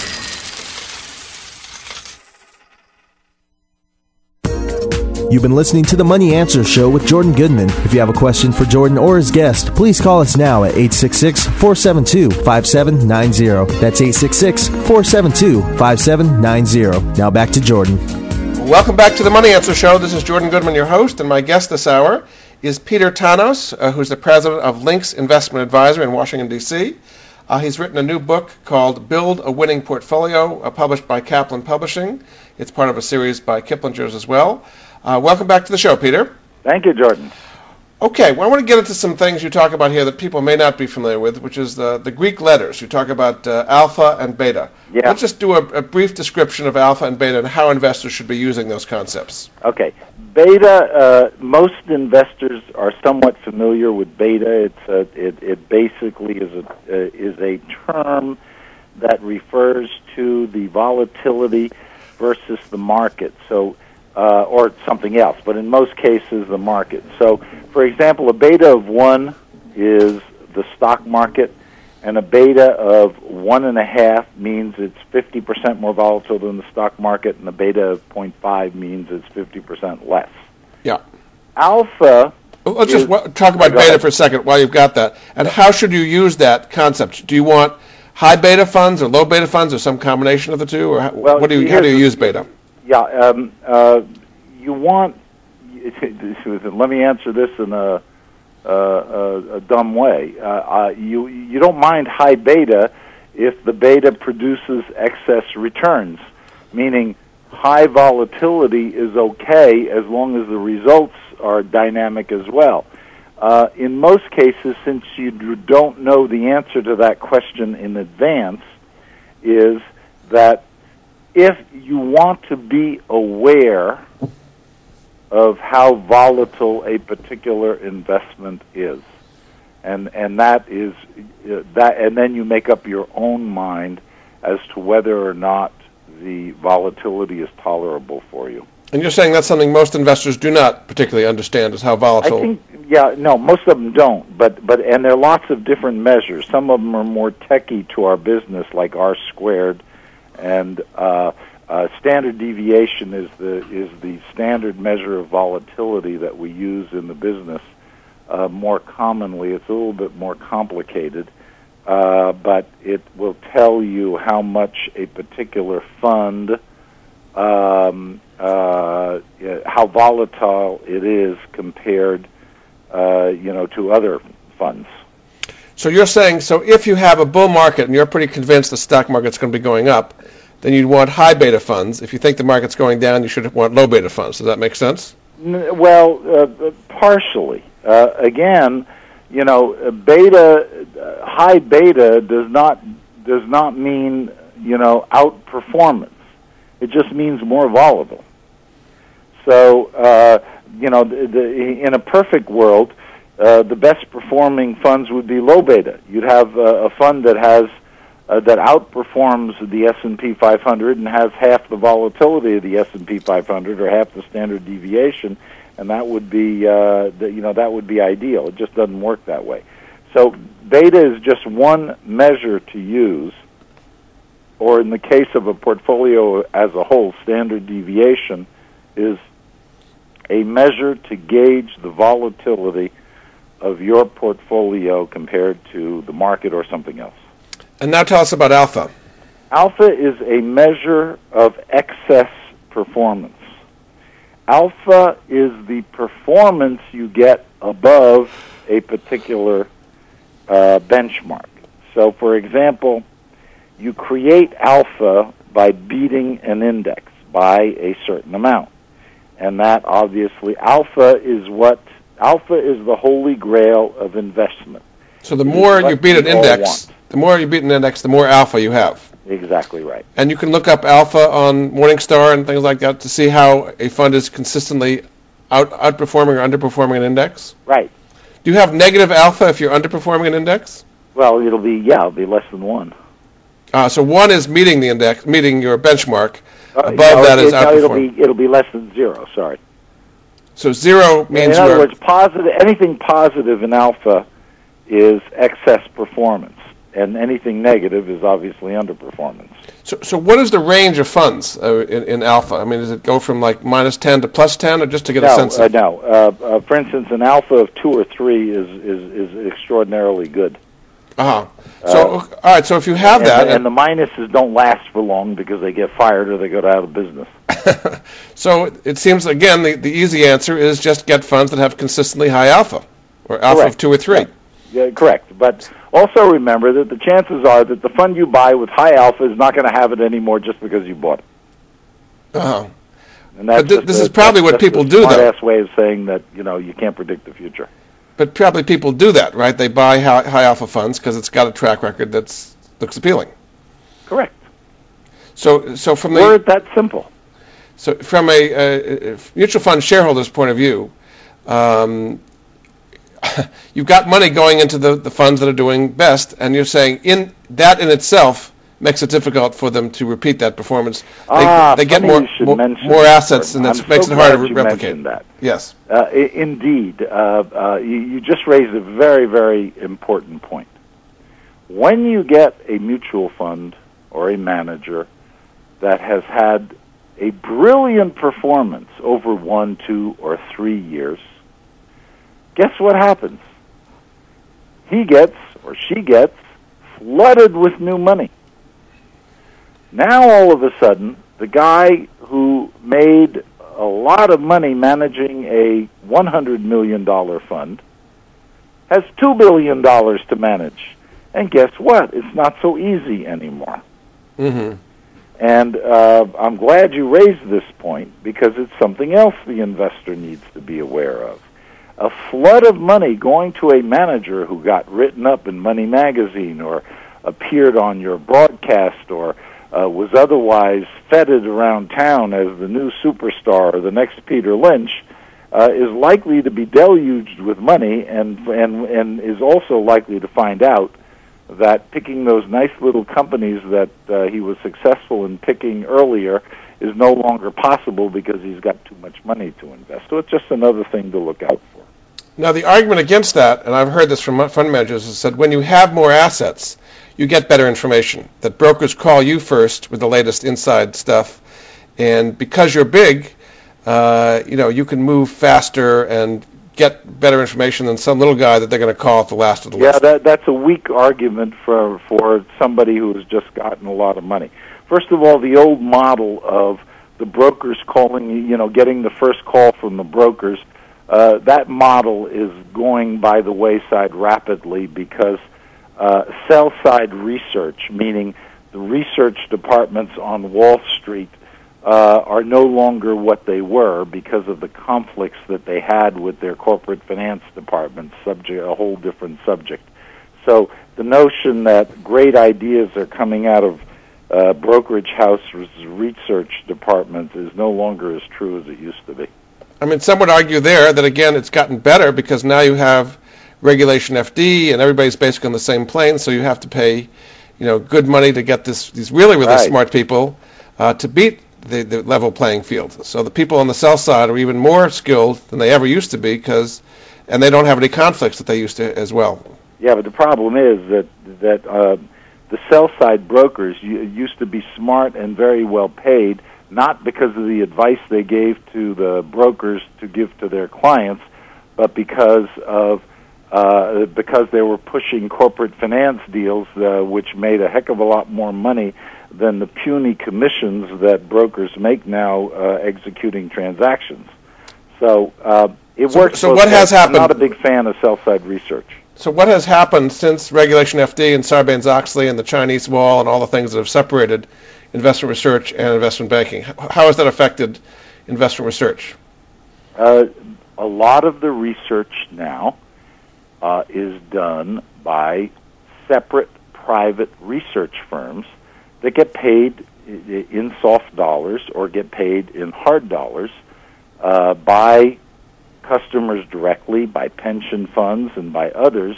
[5.32, 7.70] You've been listening to the Money Answer Show with Jordan Goodman.
[7.86, 10.72] If you have a question for Jordan or his guest, please call us now at
[10.72, 13.80] 866 472 5790.
[13.80, 17.18] That's 866 472 5790.
[17.18, 17.96] Now back to Jordan.
[18.68, 19.96] Welcome back to the Money Answer Show.
[19.96, 22.28] This is Jordan Goodman, your host, and my guest this hour
[22.60, 26.94] is Peter Tanous, uh, who's the president of Lynx Investment Advisor in Washington, D.C.
[27.48, 31.62] Uh, he's written a new book called Build a Winning Portfolio, uh, published by Kaplan
[31.62, 32.22] Publishing.
[32.58, 34.64] It's part of a series by Kiplinger's as well.
[35.04, 36.36] Uh, welcome back to the show, Peter.
[36.62, 37.32] Thank you, Jordan.
[38.00, 40.42] Okay, well, I want to get into some things you talk about here that people
[40.42, 42.80] may not be familiar with, which is the, the Greek letters.
[42.80, 44.70] You talk about uh, alpha and beta.
[44.92, 45.08] Yeah.
[45.08, 48.26] Let's just do a, a, brief description of alpha and beta and how investors should
[48.28, 49.50] be using those concepts.
[49.64, 49.92] Okay.
[50.34, 54.64] Beta, uh, most investors are somewhat familiar with beta.
[54.64, 58.38] It's a, it, it basically is a, uh, is a term
[58.96, 61.70] that refers to the volatility
[62.18, 63.32] versus the market.
[63.48, 63.76] So
[64.16, 67.04] uh, or something else, but in most cases, the market.
[67.18, 67.38] So,
[67.72, 69.34] for example, a beta of one
[69.74, 70.20] is
[70.54, 71.54] the stock market,
[72.02, 76.70] and a beta of one and a half means it's 50% more volatile than the
[76.70, 80.30] stock market, and a beta of 0.5 means it's 50% less.
[80.82, 81.00] Yeah.
[81.56, 82.32] Alpha.
[82.64, 84.00] Let's just talk about beta ahead.
[84.00, 85.16] for a second while you've got that.
[85.34, 87.26] And how should you use that concept?
[87.26, 87.72] Do you want
[88.14, 90.92] high beta funds or low beta funds or some combination of the two?
[90.92, 92.46] Or how, well, what do you, how do you use beta?
[92.92, 94.02] Yeah, um, uh,
[94.60, 95.16] you want.
[96.02, 98.02] Let me answer this in a,
[98.66, 100.34] a, a dumb way.
[100.38, 102.92] Uh, uh, you you don't mind high beta
[103.34, 106.18] if the beta produces excess returns,
[106.74, 107.14] meaning
[107.48, 112.84] high volatility is okay as long as the results are dynamic as well.
[113.38, 118.60] Uh, in most cases, since you don't know the answer to that question in advance,
[119.42, 119.80] is
[120.28, 120.66] that
[121.34, 124.04] if you want to be aware
[125.30, 129.00] of how volatile a particular investment is,
[129.82, 130.94] and and that is
[131.50, 134.00] uh, that, and then you make up your own mind
[134.42, 135.72] as to whether or not
[136.20, 138.66] the volatility is tolerable for you.
[138.92, 142.36] And you're saying that's something most investors do not particularly understand is how volatile.
[142.36, 144.36] I think, yeah, no, most of them don't.
[144.36, 146.46] But but and there are lots of different measures.
[146.48, 149.82] Some of them are more techy to our business, like R squared
[150.42, 151.32] and uh,
[151.68, 157.06] uh, standard deviation is the is the standard measure of volatility that we use in
[157.06, 157.62] the business.
[158.28, 161.30] Uh, more commonly, it's a little bit more complicated,
[161.86, 166.58] uh, but it will tell you how much a particular fund,
[167.34, 169.20] um, uh,
[169.66, 172.26] how volatile it is compared,
[172.92, 174.20] uh, you know, to other
[174.58, 174.88] funds.
[175.76, 178.76] So you're saying, so if you have a bull market and you're pretty convinced the
[178.76, 180.14] stock market's going to be going up,
[180.62, 182.02] then you'd want high beta funds.
[182.02, 184.38] If you think the market's going down, you should want low beta funds.
[184.38, 185.14] Does that make sense?
[185.38, 187.64] Well, uh, partially.
[187.84, 188.86] Uh, again,
[189.28, 192.82] you know, beta, uh, high beta does not
[193.24, 196.10] does not mean you know outperformance.
[196.80, 198.24] It just means more volatile.
[199.44, 200.38] So, uh,
[200.78, 202.92] you know, the, the, in a perfect world,
[203.38, 205.98] uh, the best performing funds would be low beta.
[206.08, 207.64] You'd have a fund that has
[208.28, 213.80] uh, that outperforms the S&P 500 and has half the volatility of the S&P 500
[213.80, 215.36] or half the standard deviation,
[215.76, 218.48] and that would be uh, the, you know that would be ideal.
[218.48, 219.64] It just doesn't work that way.
[220.14, 220.34] So
[220.68, 223.34] beta is just one measure to use,
[224.58, 228.46] or in the case of a portfolio as a whole, standard deviation
[228.94, 229.18] is
[230.30, 232.92] a measure to gauge the volatility
[233.60, 237.14] of your portfolio compared to the market or something else.
[237.82, 238.92] And now tell us about alpha.
[239.50, 242.30] Alpha is a measure of excess
[242.70, 243.34] performance.
[244.46, 248.30] Alpha is the performance you get above
[248.68, 249.66] a particular
[250.46, 251.48] uh, benchmark.
[251.92, 253.02] So, for example,
[253.80, 258.68] you create alpha by beating an index by a certain amount.
[259.38, 261.82] And that obviously, alpha is what,
[262.20, 264.84] alpha is the holy grail of investment.
[265.22, 268.26] So the more you beat an index, the more you beat an index, the more
[268.26, 269.00] alpha you have.
[269.26, 270.04] Exactly right.
[270.16, 273.72] And you can look up alpha on Morningstar and things like that to see how
[273.78, 275.02] a fund is consistently
[275.50, 277.54] out, outperforming or underperforming an index.
[277.66, 277.90] Right.
[278.42, 280.86] Do you have negative alpha if you're underperforming an index?
[281.14, 282.94] Well, it'll be yeah, it'll be less than one.
[283.74, 286.40] Uh, so one is meeting the index, meeting your benchmark.
[286.74, 287.76] Uh, Above no, that it, is no, outperforming.
[287.76, 289.26] It'll be it'll be less than zero.
[289.34, 289.58] Sorry.
[290.54, 291.58] So zero means.
[291.58, 292.46] In other words, positive.
[292.58, 294.26] Anything positive in alpha
[294.88, 296.58] is excess performance
[296.94, 299.52] and anything negative is obviously underperformance.
[299.84, 302.56] So, so what is the range of funds uh, in, in alpha?
[302.56, 305.12] I mean, does it go from like minus 10 to plus 10, or just to
[305.12, 305.72] get no, a sense uh, of?
[305.72, 306.00] no.
[306.00, 310.58] Uh, uh, for instance, an alpha of two or three is is, is extraordinarily good.
[311.18, 311.46] Uh-huh.
[311.86, 312.64] So, all right.
[312.64, 315.72] So if you have and, that, and the minuses don't last for long because they
[315.72, 317.28] get fired or they go out of business.
[318.34, 322.28] so it seems again the, the easy answer is just get funds that have consistently
[322.28, 322.82] high alpha,
[323.26, 323.74] or alpha Correct.
[323.74, 324.26] of two or three.
[324.70, 325.36] Yeah, correct.
[325.36, 329.30] But also remember that the chances are that the fund you buy with high alpha
[329.30, 331.24] is not going to have it anymore just because you bought it.
[332.34, 332.66] Uh-huh.
[333.38, 335.02] And that's thi- this a- is probably that's what people do, though.
[335.02, 337.68] smart-ass way of saying that you know you can't predict the future.
[338.16, 339.56] But probably people do that, right?
[339.56, 343.28] They buy high, high alpha funds because it's got a track record that's looks appealing.
[344.06, 344.34] Correct.
[345.34, 347.10] So, so from the Word that simple.
[347.76, 350.92] So, from a, a mutual fund shareholder's point of view,
[351.46, 352.20] um,
[353.74, 357.00] you've got money going into the, the funds that are doing best, and you're saying
[357.04, 361.02] in that in itself makes it difficult for them to repeat that performance.
[361.02, 364.48] They, ah, they get more more, more assets, and that I'm makes so it harder
[364.48, 365.04] to replicate.
[365.04, 365.24] that.
[365.40, 365.74] Yes.
[365.88, 370.68] Uh, I- indeed, uh, uh, you, you just raised a very, very important point.
[371.68, 373.76] When you get a mutual fund
[374.10, 375.06] or a manager
[375.80, 376.76] that has had
[377.18, 381.20] a brilliant performance over one, two, or three years,
[382.54, 383.40] guess what happens?
[384.88, 386.36] He gets, or she gets,
[386.98, 388.30] flooded with new money.
[389.90, 393.42] Now, all of a sudden, the guy who made
[393.76, 397.04] a lot of money managing a $100 million
[397.48, 397.82] fund
[398.90, 400.96] has $2 billion to manage.
[401.34, 402.12] And guess what?
[402.12, 403.82] It's not so easy anymore.
[404.38, 404.76] Mm-hmm.
[405.40, 410.42] And uh, I'm glad you raised this point because it's something else the investor needs
[410.54, 411.40] to be aware of.
[412.02, 416.60] A flood of money going to a manager who got written up in Money Magazine
[416.60, 416.82] or
[417.22, 419.36] appeared on your broadcast or
[419.70, 424.90] uh, was otherwise feted around town as the new superstar or the next Peter Lynch
[425.52, 430.26] uh, is likely to be deluged with money and and and is also likely to
[430.26, 430.92] find out
[431.50, 436.42] that picking those nice little companies that uh, he was successful in picking earlier
[436.80, 440.10] is no longer possible because he's got too much money to invest.
[440.10, 441.86] So it's just another thing to look out for.
[442.36, 445.52] Now, the argument against that, and I've heard this from fund managers, is that when
[445.52, 446.78] you have more assets,
[447.16, 448.28] you get better information.
[448.40, 451.40] That brokers call you first with the latest inside stuff,
[451.98, 453.34] and because you're big,
[453.84, 458.58] uh, you know you can move faster and get better information than some little guy
[458.58, 460.02] that they're going to call at the last of the Yeah, list.
[460.02, 464.16] Yeah, that that's a weak argument for for somebody who has just gotten a lot
[464.16, 464.50] of money.
[464.88, 466.78] First of all, the old model of
[467.18, 470.58] the brokers calling, you know, getting the first call from the brokers,
[471.12, 475.38] uh, that model is going by the wayside rapidly because
[475.98, 478.34] uh, sell side research, meaning
[478.72, 481.28] the research departments on Wall Street,
[481.84, 486.40] uh, are no longer what they were because of the conflicts that they had with
[486.40, 489.86] their corporate finance departments, subject a whole different subject.
[490.46, 493.80] So the notion that great ideas are coming out of
[494.30, 499.26] uh, brokerage house research departments is no longer as true as it used to be.
[499.82, 503.18] I mean, some would argue there that again it's gotten better because now you have
[503.60, 507.08] regulation FD and everybody's basically on the same plane, so you have to pay,
[507.58, 509.68] you know, good money to get this these really really Right.
[509.68, 510.36] smart people
[510.78, 513.04] uh, to beat the, the level playing field.
[513.04, 516.12] So the people on the sell side are even more skilled than they ever used
[516.12, 516.80] to be because,
[517.26, 519.44] and they don't have any conflicts that they used to as well.
[519.80, 521.06] Yeah, but the problem is that
[521.40, 521.96] that uh,
[522.50, 526.40] the sell side brokers used to be smart and very well paid,
[526.72, 531.22] not because of the advice they gave to the brokers to give to their clients,
[531.76, 533.02] but because of
[533.50, 538.04] uh, because they were pushing corporate finance deals, uh, which made a heck of a
[538.04, 538.94] lot more money
[539.30, 544.26] than the puny commissions that brokers make now uh, executing transactions.
[545.00, 546.38] So uh, it So- works.
[546.38, 546.92] so what has ways.
[546.92, 548.86] I'm happened- not a big fan of sell side research.
[549.16, 553.40] So what has happened since Regulation FD and Sarbanes-Oxley and the Chinese Wall and all
[553.40, 554.46] the things that have separated
[554.92, 556.62] investment research and investment banking?
[556.62, 557.78] How has that affected
[558.26, 559.14] investment research?
[559.96, 560.24] Uh,
[560.78, 562.76] a lot of the research now
[563.60, 565.50] uh, is done by
[566.08, 568.46] separate private research firms
[569.02, 573.50] that get paid in soft dollars or get paid in hard dollars
[574.20, 575.18] uh, by
[575.82, 579.16] customers directly, by pension funds, and by others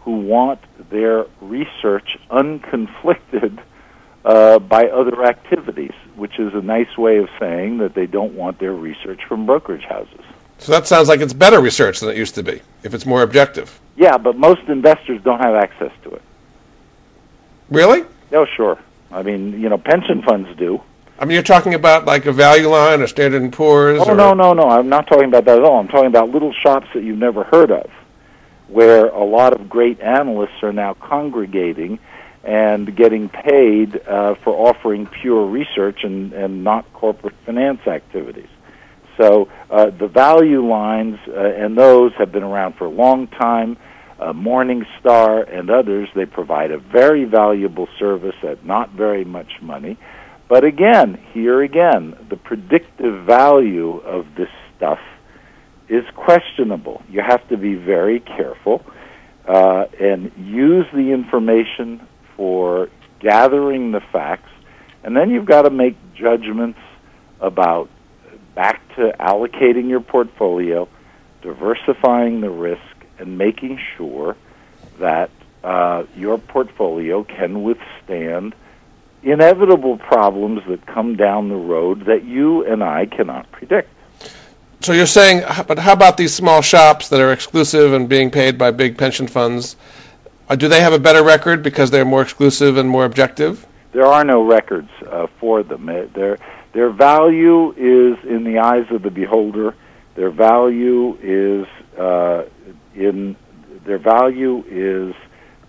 [0.00, 0.60] who want
[0.90, 3.60] their research unconflicted
[4.24, 8.58] uh, by other activities, which is a nice way of saying that they don't want
[8.58, 10.20] their research from brokerage houses.
[10.58, 13.22] So that sounds like it's better research than it used to be, if it's more
[13.22, 13.80] objective.
[13.96, 16.22] Yeah, but most investors don't have access to it.
[17.70, 18.04] Really?
[18.32, 18.78] Oh, sure.
[19.10, 20.82] I mean, you know, pension funds do.
[21.18, 24.00] I mean, you're talking about like a Value Line or Standard and Poor's.
[24.00, 24.14] Oh or...
[24.14, 24.68] no, no, no!
[24.68, 25.78] I'm not talking about that at all.
[25.78, 27.90] I'm talking about little shops that you've never heard of,
[28.68, 31.98] where a lot of great analysts are now congregating
[32.42, 38.48] and getting paid uh, for offering pure research and, and not corporate finance activities.
[39.18, 43.76] So uh, the value lines uh, and those have been around for a long time.
[44.18, 49.98] Uh, Morningstar and others, they provide a very valuable service at not very much money.
[50.48, 54.98] But again, here again, the predictive value of this stuff
[55.88, 57.02] is questionable.
[57.08, 58.82] You have to be very careful
[59.46, 62.06] uh, and use the information
[62.40, 62.88] for
[63.18, 64.48] gathering the facts,
[65.04, 66.78] and then you've got to make judgments
[67.38, 67.90] about
[68.54, 70.88] back to allocating your portfolio,
[71.42, 72.80] diversifying the risk,
[73.18, 74.36] and making sure
[74.98, 75.28] that
[75.62, 78.54] uh, your portfolio can withstand
[79.22, 83.90] inevitable problems that come down the road that you and I cannot predict.
[84.80, 88.56] So you're saying, but how about these small shops that are exclusive and being paid
[88.56, 89.76] by big pension funds?
[90.50, 93.64] Uh, do they have a better record because they're more exclusive and more objective?
[93.92, 95.88] There are no records uh, for them.
[95.88, 96.38] Uh, their
[96.72, 99.76] their value is in the eyes of the beholder.
[100.16, 102.46] Their value is uh,
[102.96, 103.36] in
[103.86, 105.14] their value is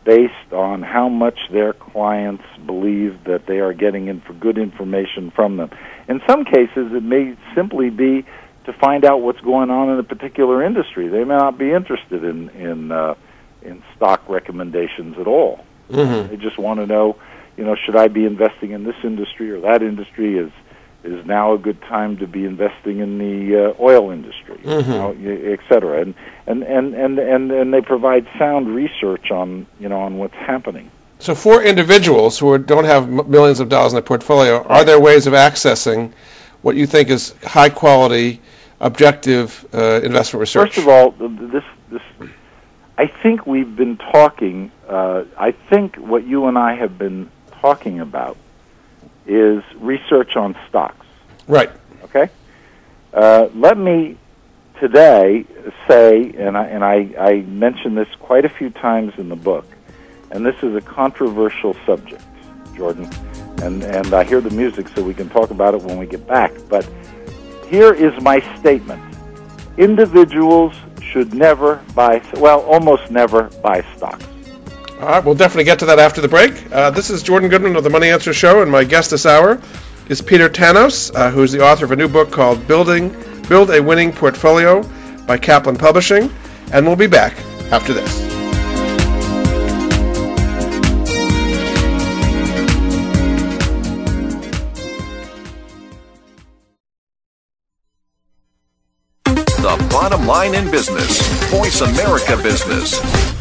[0.03, 5.29] based on how much their clients believe that they are getting in for good information
[5.35, 5.69] from them.
[6.07, 8.25] In some cases, it may simply be
[8.65, 11.07] to find out what's going on in a particular industry.
[11.07, 13.13] They may not be interested in in uh,
[13.61, 15.65] in stock recommendations at all.
[15.89, 16.29] Mm-hmm.
[16.29, 17.17] They just want to know,
[17.57, 20.37] you know, should I be investing in this industry or that industry?
[20.37, 20.51] Is
[21.03, 24.91] is now a good time to be investing in the uh, oil industry, mm-hmm.
[24.91, 26.01] you know, et cetera?
[26.01, 26.15] And,
[26.47, 30.91] and and and and and they provide sound research on you know on what's happening.
[31.19, 35.27] So, for individuals who don't have millions of dollars in their portfolio, are there ways
[35.27, 36.13] of accessing
[36.63, 38.41] what you think is high quality,
[38.79, 40.73] objective uh, investment research?
[40.73, 42.01] First of all, this this
[43.01, 44.71] I think we've been talking.
[44.87, 48.37] Uh, I think what you and I have been talking about
[49.25, 51.07] is research on stocks.
[51.47, 51.71] Right.
[52.03, 52.29] Okay.
[53.11, 54.19] Uh, let me
[54.79, 55.47] today
[55.87, 59.65] say, and I and I, I mention this quite a few times in the book,
[60.29, 62.21] and this is a controversial subject,
[62.75, 63.09] Jordan,
[63.63, 66.27] and and I hear the music, so we can talk about it when we get
[66.27, 66.51] back.
[66.69, 66.87] But
[67.65, 69.01] here is my statement:
[69.79, 70.75] individuals
[71.11, 74.25] should never buy, well, almost never buy stocks.
[74.99, 76.71] All right, we'll definitely get to that after the break.
[76.71, 79.59] Uh, this is Jordan Goodman of the Money Answer Show, and my guest this hour
[80.09, 83.15] is Peter Tanous, uh, who's the author of a new book called "Building
[83.49, 84.83] Build a Winning Portfolio"
[85.25, 86.31] by Kaplan Publishing,
[86.71, 87.35] and we'll be back
[87.71, 88.30] after this.
[99.89, 101.21] Bottom line in business.
[101.49, 103.40] Voice America Business.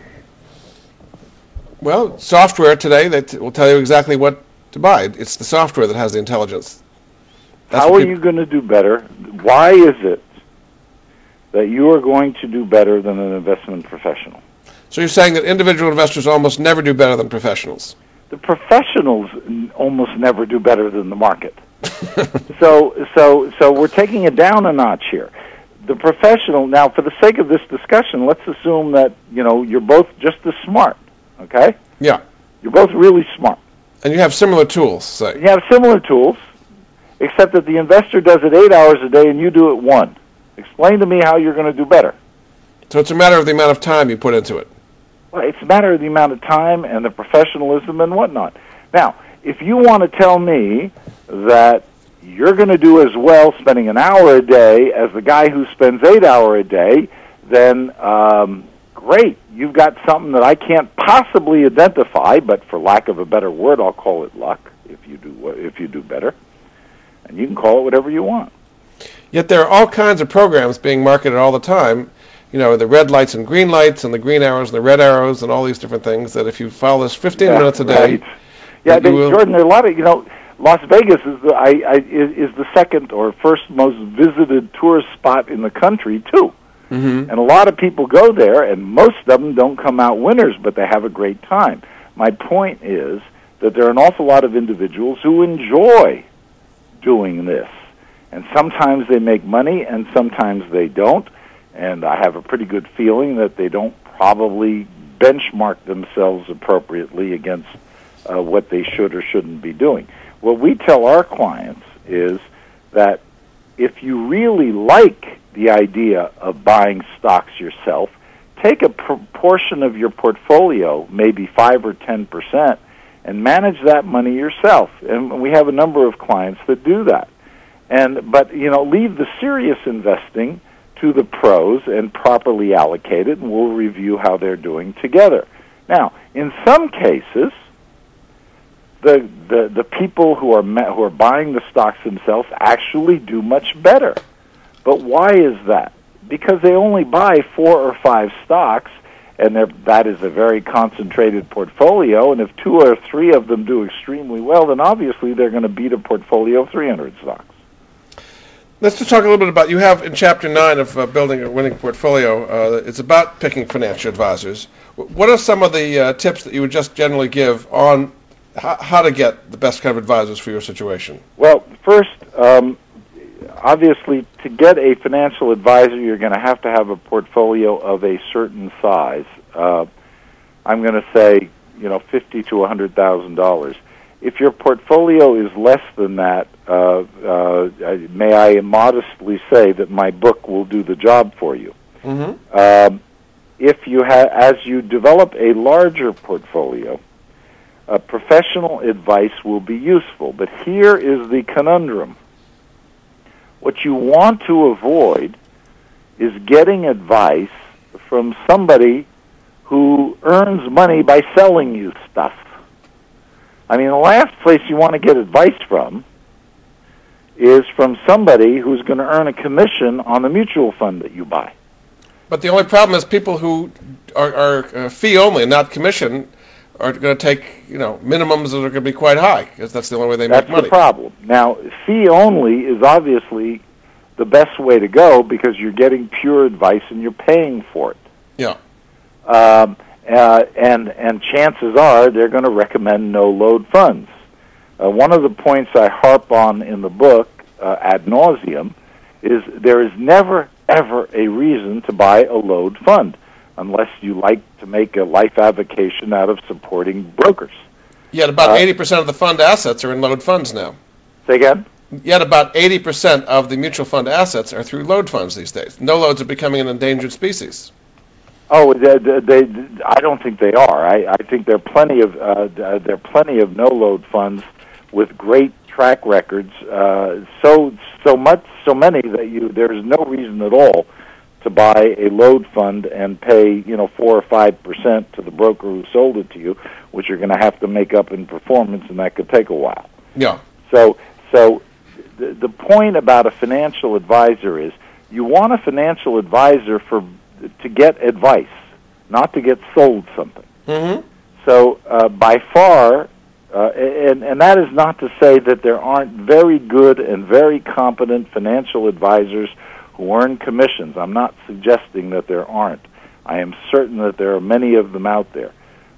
[1.81, 5.05] Well, software today that will tell you exactly what to buy.
[5.05, 6.81] It's the software that has the intelligence.
[7.71, 9.01] That's how are you going to do better?
[9.01, 10.23] Why is it
[11.51, 14.41] that you are going to do better than an investment professional?
[14.93, 17.97] So you're saying that individual investors almost never do better than professionals?
[18.29, 19.31] The professionals
[19.75, 21.59] almost never do better than the market.
[22.61, 25.31] so, so, so we're taking it down a notch here.
[25.87, 29.81] The professional now, for the sake of this discussion, let's assume that you know you're
[29.81, 30.99] both just as smart.
[31.41, 31.75] Okay?
[31.99, 32.21] Yeah.
[32.63, 33.59] You're both really smart.
[34.05, 35.41] And you have similar tools, say.
[35.41, 36.37] You have similar tools,
[37.19, 40.19] except that the investor does it eight hours a day and you do it one.
[40.59, 42.15] Explain to me how you're going to do better.
[42.91, 44.69] So it's a matter of the amount of time you put into it.
[45.33, 48.55] Well, it's a matter of the amount of time and the professionalism and whatnot.
[48.93, 50.93] Now, if you want to tell me
[51.27, 51.85] that
[52.23, 55.65] you're going to do as well spending an hour a day as the guy who
[55.73, 57.09] spends eight hour a day,
[57.49, 59.39] then um, great.
[59.55, 63.81] You've got something that I can't possibly identify, but for lack of a better word,
[63.81, 64.71] I'll call it luck.
[64.85, 66.35] If you do if you do better,
[67.25, 68.53] and you can call it whatever you want.
[69.31, 72.11] Yet there are all kinds of programs being marketed all the time
[72.53, 75.01] you know, the red lights and green lights and the green arrows and the red
[75.01, 77.85] arrows and all these different things that if you follow this 15 yeah, minutes a
[77.85, 78.17] day.
[78.17, 78.39] Right.
[78.85, 80.27] Yeah, they, Jordan, there are a lot of, you know,
[80.59, 85.49] Las Vegas is the, I, I, is the second or first most visited tourist spot
[85.49, 86.53] in the country, too.
[86.91, 87.31] Mm-hmm.
[87.31, 90.55] And a lot of people go there, and most of them don't come out winners,
[90.61, 91.83] but they have a great time.
[92.17, 93.23] My point is
[93.61, 96.25] that there are an awful lot of individuals who enjoy
[97.01, 97.69] doing this.
[98.31, 101.27] And sometimes they make money, and sometimes they don't
[101.75, 104.87] and I have a pretty good feeling that they don't probably
[105.19, 107.69] benchmark themselves appropriately against
[108.31, 110.09] uh, what they should or shouldn't be doing.
[110.41, 112.39] What we tell our clients is
[112.93, 113.21] that
[113.79, 118.11] if you really like the idea of buying stocks yourself,
[118.63, 122.79] take a proportion of your portfolio, maybe 5 or 10%,
[123.25, 124.91] and manage that money yourself.
[125.03, 127.29] And we have a number of clients that do that.
[127.89, 130.61] And but you know, leave the serious investing
[131.03, 135.47] to the pros and properly allocate it, and we'll review how they're doing together.
[135.89, 137.53] Now, in some cases,
[139.03, 143.81] the the, the people who are who are buying the stocks themselves actually do much
[143.83, 144.15] better.
[144.85, 145.93] But why is that?
[146.27, 148.91] Because they only buy four or five stocks,
[149.39, 152.33] and that is a very concentrated portfolio.
[152.33, 155.69] And if two or three of them do extremely well, then obviously they're going to
[155.69, 157.52] beat a portfolio of 300 stocks.
[158.83, 161.41] Let's just talk a little bit about you have in chapter nine of uh, building
[161.41, 162.43] a winning portfolio.
[162.43, 164.65] Uh, it's about picking financial advisors.
[164.97, 168.11] What are some of the uh, tips that you would just generally give on
[168.57, 171.23] how, how to get the best kind of advisors for your situation?
[171.37, 172.77] Well, first, um,
[173.55, 178.03] obviously, to get a financial advisor, you're going to have to have a portfolio of
[178.03, 179.27] a certain size.
[179.55, 179.87] Uh,
[180.67, 183.77] I'm going to say, you know, fifty to a hundred thousand dollars.
[184.23, 187.71] If your portfolio is less than that, uh, uh,
[188.11, 191.75] may I modestly say that my book will do the job for you.
[192.05, 192.57] Mm-hmm.
[192.57, 193.01] Um,
[193.59, 197.01] if you ha- as you develop a larger portfolio,
[197.89, 200.33] uh, professional advice will be useful.
[200.33, 202.17] But here is the conundrum.
[203.59, 205.37] What you want to avoid
[206.19, 207.51] is getting advice
[208.09, 209.07] from somebody
[209.65, 212.35] who earns money by selling you stuff.
[213.73, 216.05] I mean, the last place you want to get advice from
[217.39, 221.25] is from somebody who's going to earn a commission on the mutual fund that you
[221.25, 221.55] buy.
[222.29, 223.73] But the only problem is people who
[224.15, 226.31] are, are uh, fee only, and not commission,
[226.81, 229.73] are going to take you know minimums that are going to be quite high because
[229.73, 230.63] that's the only way they That's make money.
[230.65, 231.15] the problem.
[231.23, 231.57] Now,
[231.87, 233.63] fee only is obviously
[234.19, 237.97] the best way to go because you're getting pure advice and you're paying for it.
[238.37, 238.59] Yeah.
[239.25, 244.09] Um, uh, and and chances are they're going to recommend no load funds.
[244.83, 247.29] Uh, one of the points I harp on in the book
[247.61, 248.75] uh, ad nauseum
[249.23, 253.17] is there is never ever a reason to buy a load fund
[253.57, 257.53] unless you like to make a life avocation out of supporting brokers.
[258.11, 260.75] Yet about Uh, eighty percent of the fund assets are in load funds now.
[261.27, 261.67] Say again.
[262.03, 265.81] Yet about eighty percent of the mutual fund assets are through load funds these days.
[265.81, 267.71] No loads are becoming an endangered species.
[268.55, 270.87] Oh, they, they, they, I don't think they are.
[270.87, 274.45] I, I think there are plenty of uh, there are plenty of no load funds
[274.93, 276.53] with great track records.
[276.71, 277.75] Uh, so
[278.05, 280.87] so much so many that you there is no reason at all
[281.45, 285.31] to buy a load fund and pay you know four or five percent to the
[285.31, 286.55] broker who sold it to you,
[286.91, 289.55] which you're going to have to make up in performance, and that could take a
[289.55, 289.89] while.
[290.15, 290.41] Yeah.
[290.71, 290.99] So,
[291.33, 291.63] so
[292.19, 294.73] the, the point about a financial advisor is
[295.11, 297.03] you want a financial advisor for
[297.63, 298.47] to get advice,
[299.09, 300.45] not to get sold something.
[300.67, 301.07] Mm-hmm.
[301.47, 303.09] So, uh, by far,
[303.53, 307.61] uh, and and that is not to say that there aren't very good and very
[307.61, 309.49] competent financial advisors
[309.95, 310.97] who earn commissions.
[310.97, 312.83] I'm not suggesting that there aren't.
[313.27, 315.53] I am certain that there are many of them out there,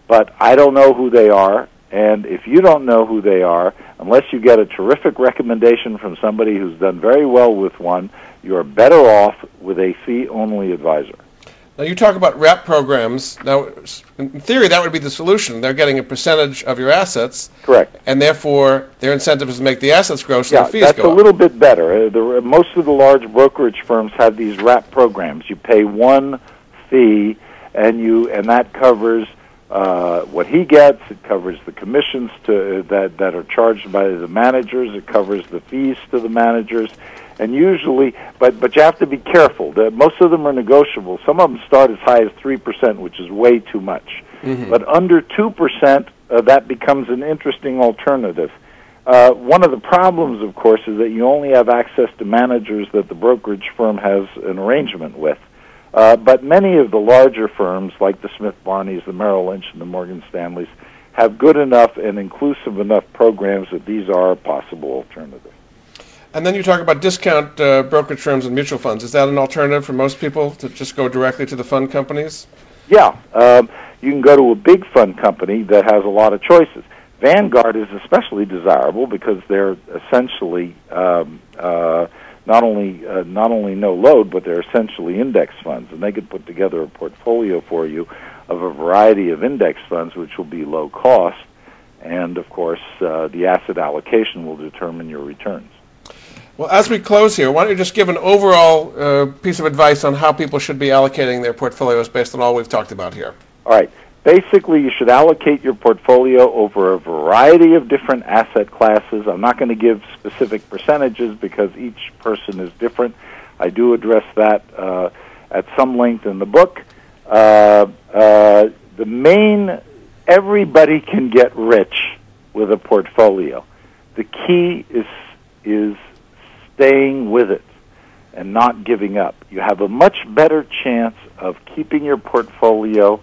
[0.09, 1.69] but I don't know who they are.
[1.91, 6.17] And if you don't know who they are, unless you get a terrific recommendation from
[6.21, 8.11] somebody who's done very well with one,
[8.43, 11.15] you are better off with a fee-only advisor.
[11.77, 13.37] Now you talk about wrap programs.
[13.43, 13.69] Now,
[14.17, 15.61] in theory, that would be the solution.
[15.61, 17.97] They're getting a percentage of your assets, Correct.
[18.07, 20.99] and therefore their incentive is to make the assets grow, so yeah, the fees that's
[20.99, 21.17] go a up.
[21.17, 22.07] little bit better.
[22.07, 25.51] Uh, the, most of the large brokerage firms have these wrap programs.
[25.51, 26.39] You pay one
[26.91, 27.37] fee,
[27.75, 29.27] and you and that covers
[29.69, 31.01] uh, what he gets.
[31.11, 34.95] It covers the commissions to that that are charged by the managers.
[34.95, 36.91] It covers the fees to the managers,
[37.39, 39.73] and usually, but but you have to be careful.
[39.73, 41.21] The, most of them are negotiable.
[41.25, 44.25] Some of them start as high as three percent, which is way too much.
[44.43, 44.69] Mhm.
[44.69, 48.51] But under two percent, uh, that becomes an interesting alternative.
[49.07, 52.89] Uh, one of the problems, of course, is that you only have access to managers
[52.93, 55.39] that the brokerage firm has an arrangement with.
[55.95, 59.81] Uh, but many of the larger firms, like the Smith Barneys, the Merrill Lynch, and
[59.81, 60.69] the Morgan Stanleys,
[61.13, 65.53] have good enough and inclusive enough programs that these are a possible alternative.
[66.35, 69.05] And then you talk about discount uh, brokerage firms and mutual funds.
[69.05, 72.49] Is that an alternative for most people to just go directly to the fund companies?
[72.89, 73.71] Yeah, um,
[74.03, 76.83] you can go to a big fund company that has a lot of choices.
[77.21, 82.09] Vanguard is especially desirable because they're essentially um, uh,
[82.47, 86.29] not only uh, not only no load, but they're essentially index funds, and they could
[86.29, 88.07] put together a portfolio for you
[88.49, 91.43] of a variety of index funds, which will be low cost,
[92.03, 95.71] and of course uh, the asset allocation will determine your returns.
[96.57, 99.67] Well, as we close here, why don't you just give an overall uh, piece of
[99.67, 103.13] advice on how people should be allocating their portfolios based on all we've talked about
[103.13, 103.35] here?
[103.67, 103.91] All right.
[104.25, 109.27] Basically, you should allocate your portfolio over a variety of different asset classes.
[109.29, 113.15] I'm not going to give specific percentages because each person is different.
[113.61, 115.11] I do address that uh,
[115.51, 116.81] at some length in the book.
[117.27, 119.79] Uh, uh, the main,
[120.27, 121.95] everybody can get rich
[122.55, 123.63] with a portfolio.
[124.17, 125.07] The key is
[125.65, 125.97] is
[126.75, 127.65] staying with it
[128.33, 129.35] and not giving up.
[129.51, 133.21] You have a much better chance of keeping your portfolio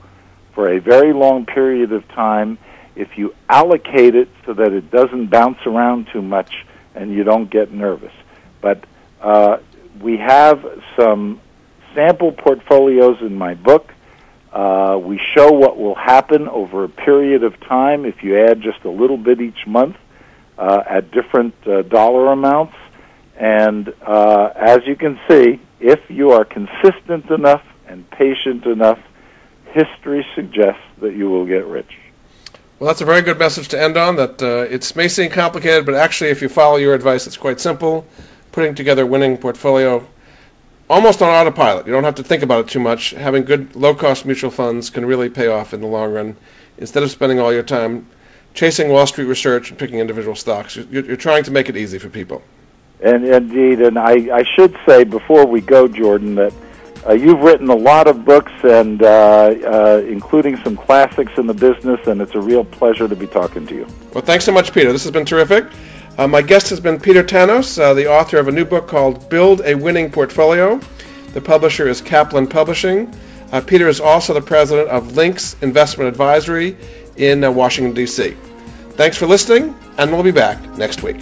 [0.54, 2.58] for a very long period of time
[2.96, 7.50] if you allocate it so that it doesn't bounce around too much and you don't
[7.50, 8.14] get nervous.
[8.62, 8.84] But
[9.22, 9.58] uh,
[10.02, 10.66] we have
[10.98, 11.42] some
[11.96, 13.94] sample portfolios in my book.
[14.52, 18.84] Uh, we show what will happen over a period of time if you add just
[18.84, 19.96] a little bit each month
[20.58, 22.76] uh, at different uh, dollar amounts.
[23.38, 29.00] And uh, as you can see, if you are consistent enough and patient enough,
[29.72, 31.98] history suggests that you will get rich.
[32.80, 34.16] Well, that's a very good message to end on.
[34.16, 37.60] That uh, it may seem complicated, but actually, if you follow your advice, it's quite
[37.60, 38.06] simple.
[38.52, 40.06] Putting together a winning portfolio
[40.90, 41.86] almost on autopilot.
[41.86, 43.12] You don't have to think about it too much.
[43.12, 46.36] Having good low-cost mutual funds can really pay off in the long run.
[46.78, 48.08] Instead of spending all your time
[48.54, 51.98] chasing Wall Street research and picking individual stocks, you're, you're trying to make it easy
[51.98, 52.42] for people.
[53.02, 56.54] And indeed, and I, I should say before we go, Jordan, that
[57.08, 61.54] uh, you've written a lot of books, and uh, uh, including some classics in the
[61.54, 63.88] business, and it's a real pleasure to be talking to you.
[64.14, 64.92] Well, thanks so much, Peter.
[64.92, 65.66] This has been terrific.
[66.18, 69.30] Uh, my guest has been Peter Tanous, uh, the author of a new book called
[69.30, 70.80] Build a Winning Portfolio.
[71.34, 73.14] The publisher is Kaplan Publishing.
[73.66, 76.78] Peter is also the president of Lynx Investment Advisory
[77.18, 78.36] in Washington, D.C.
[78.92, 81.22] Thanks for listening, and we'll be back next week.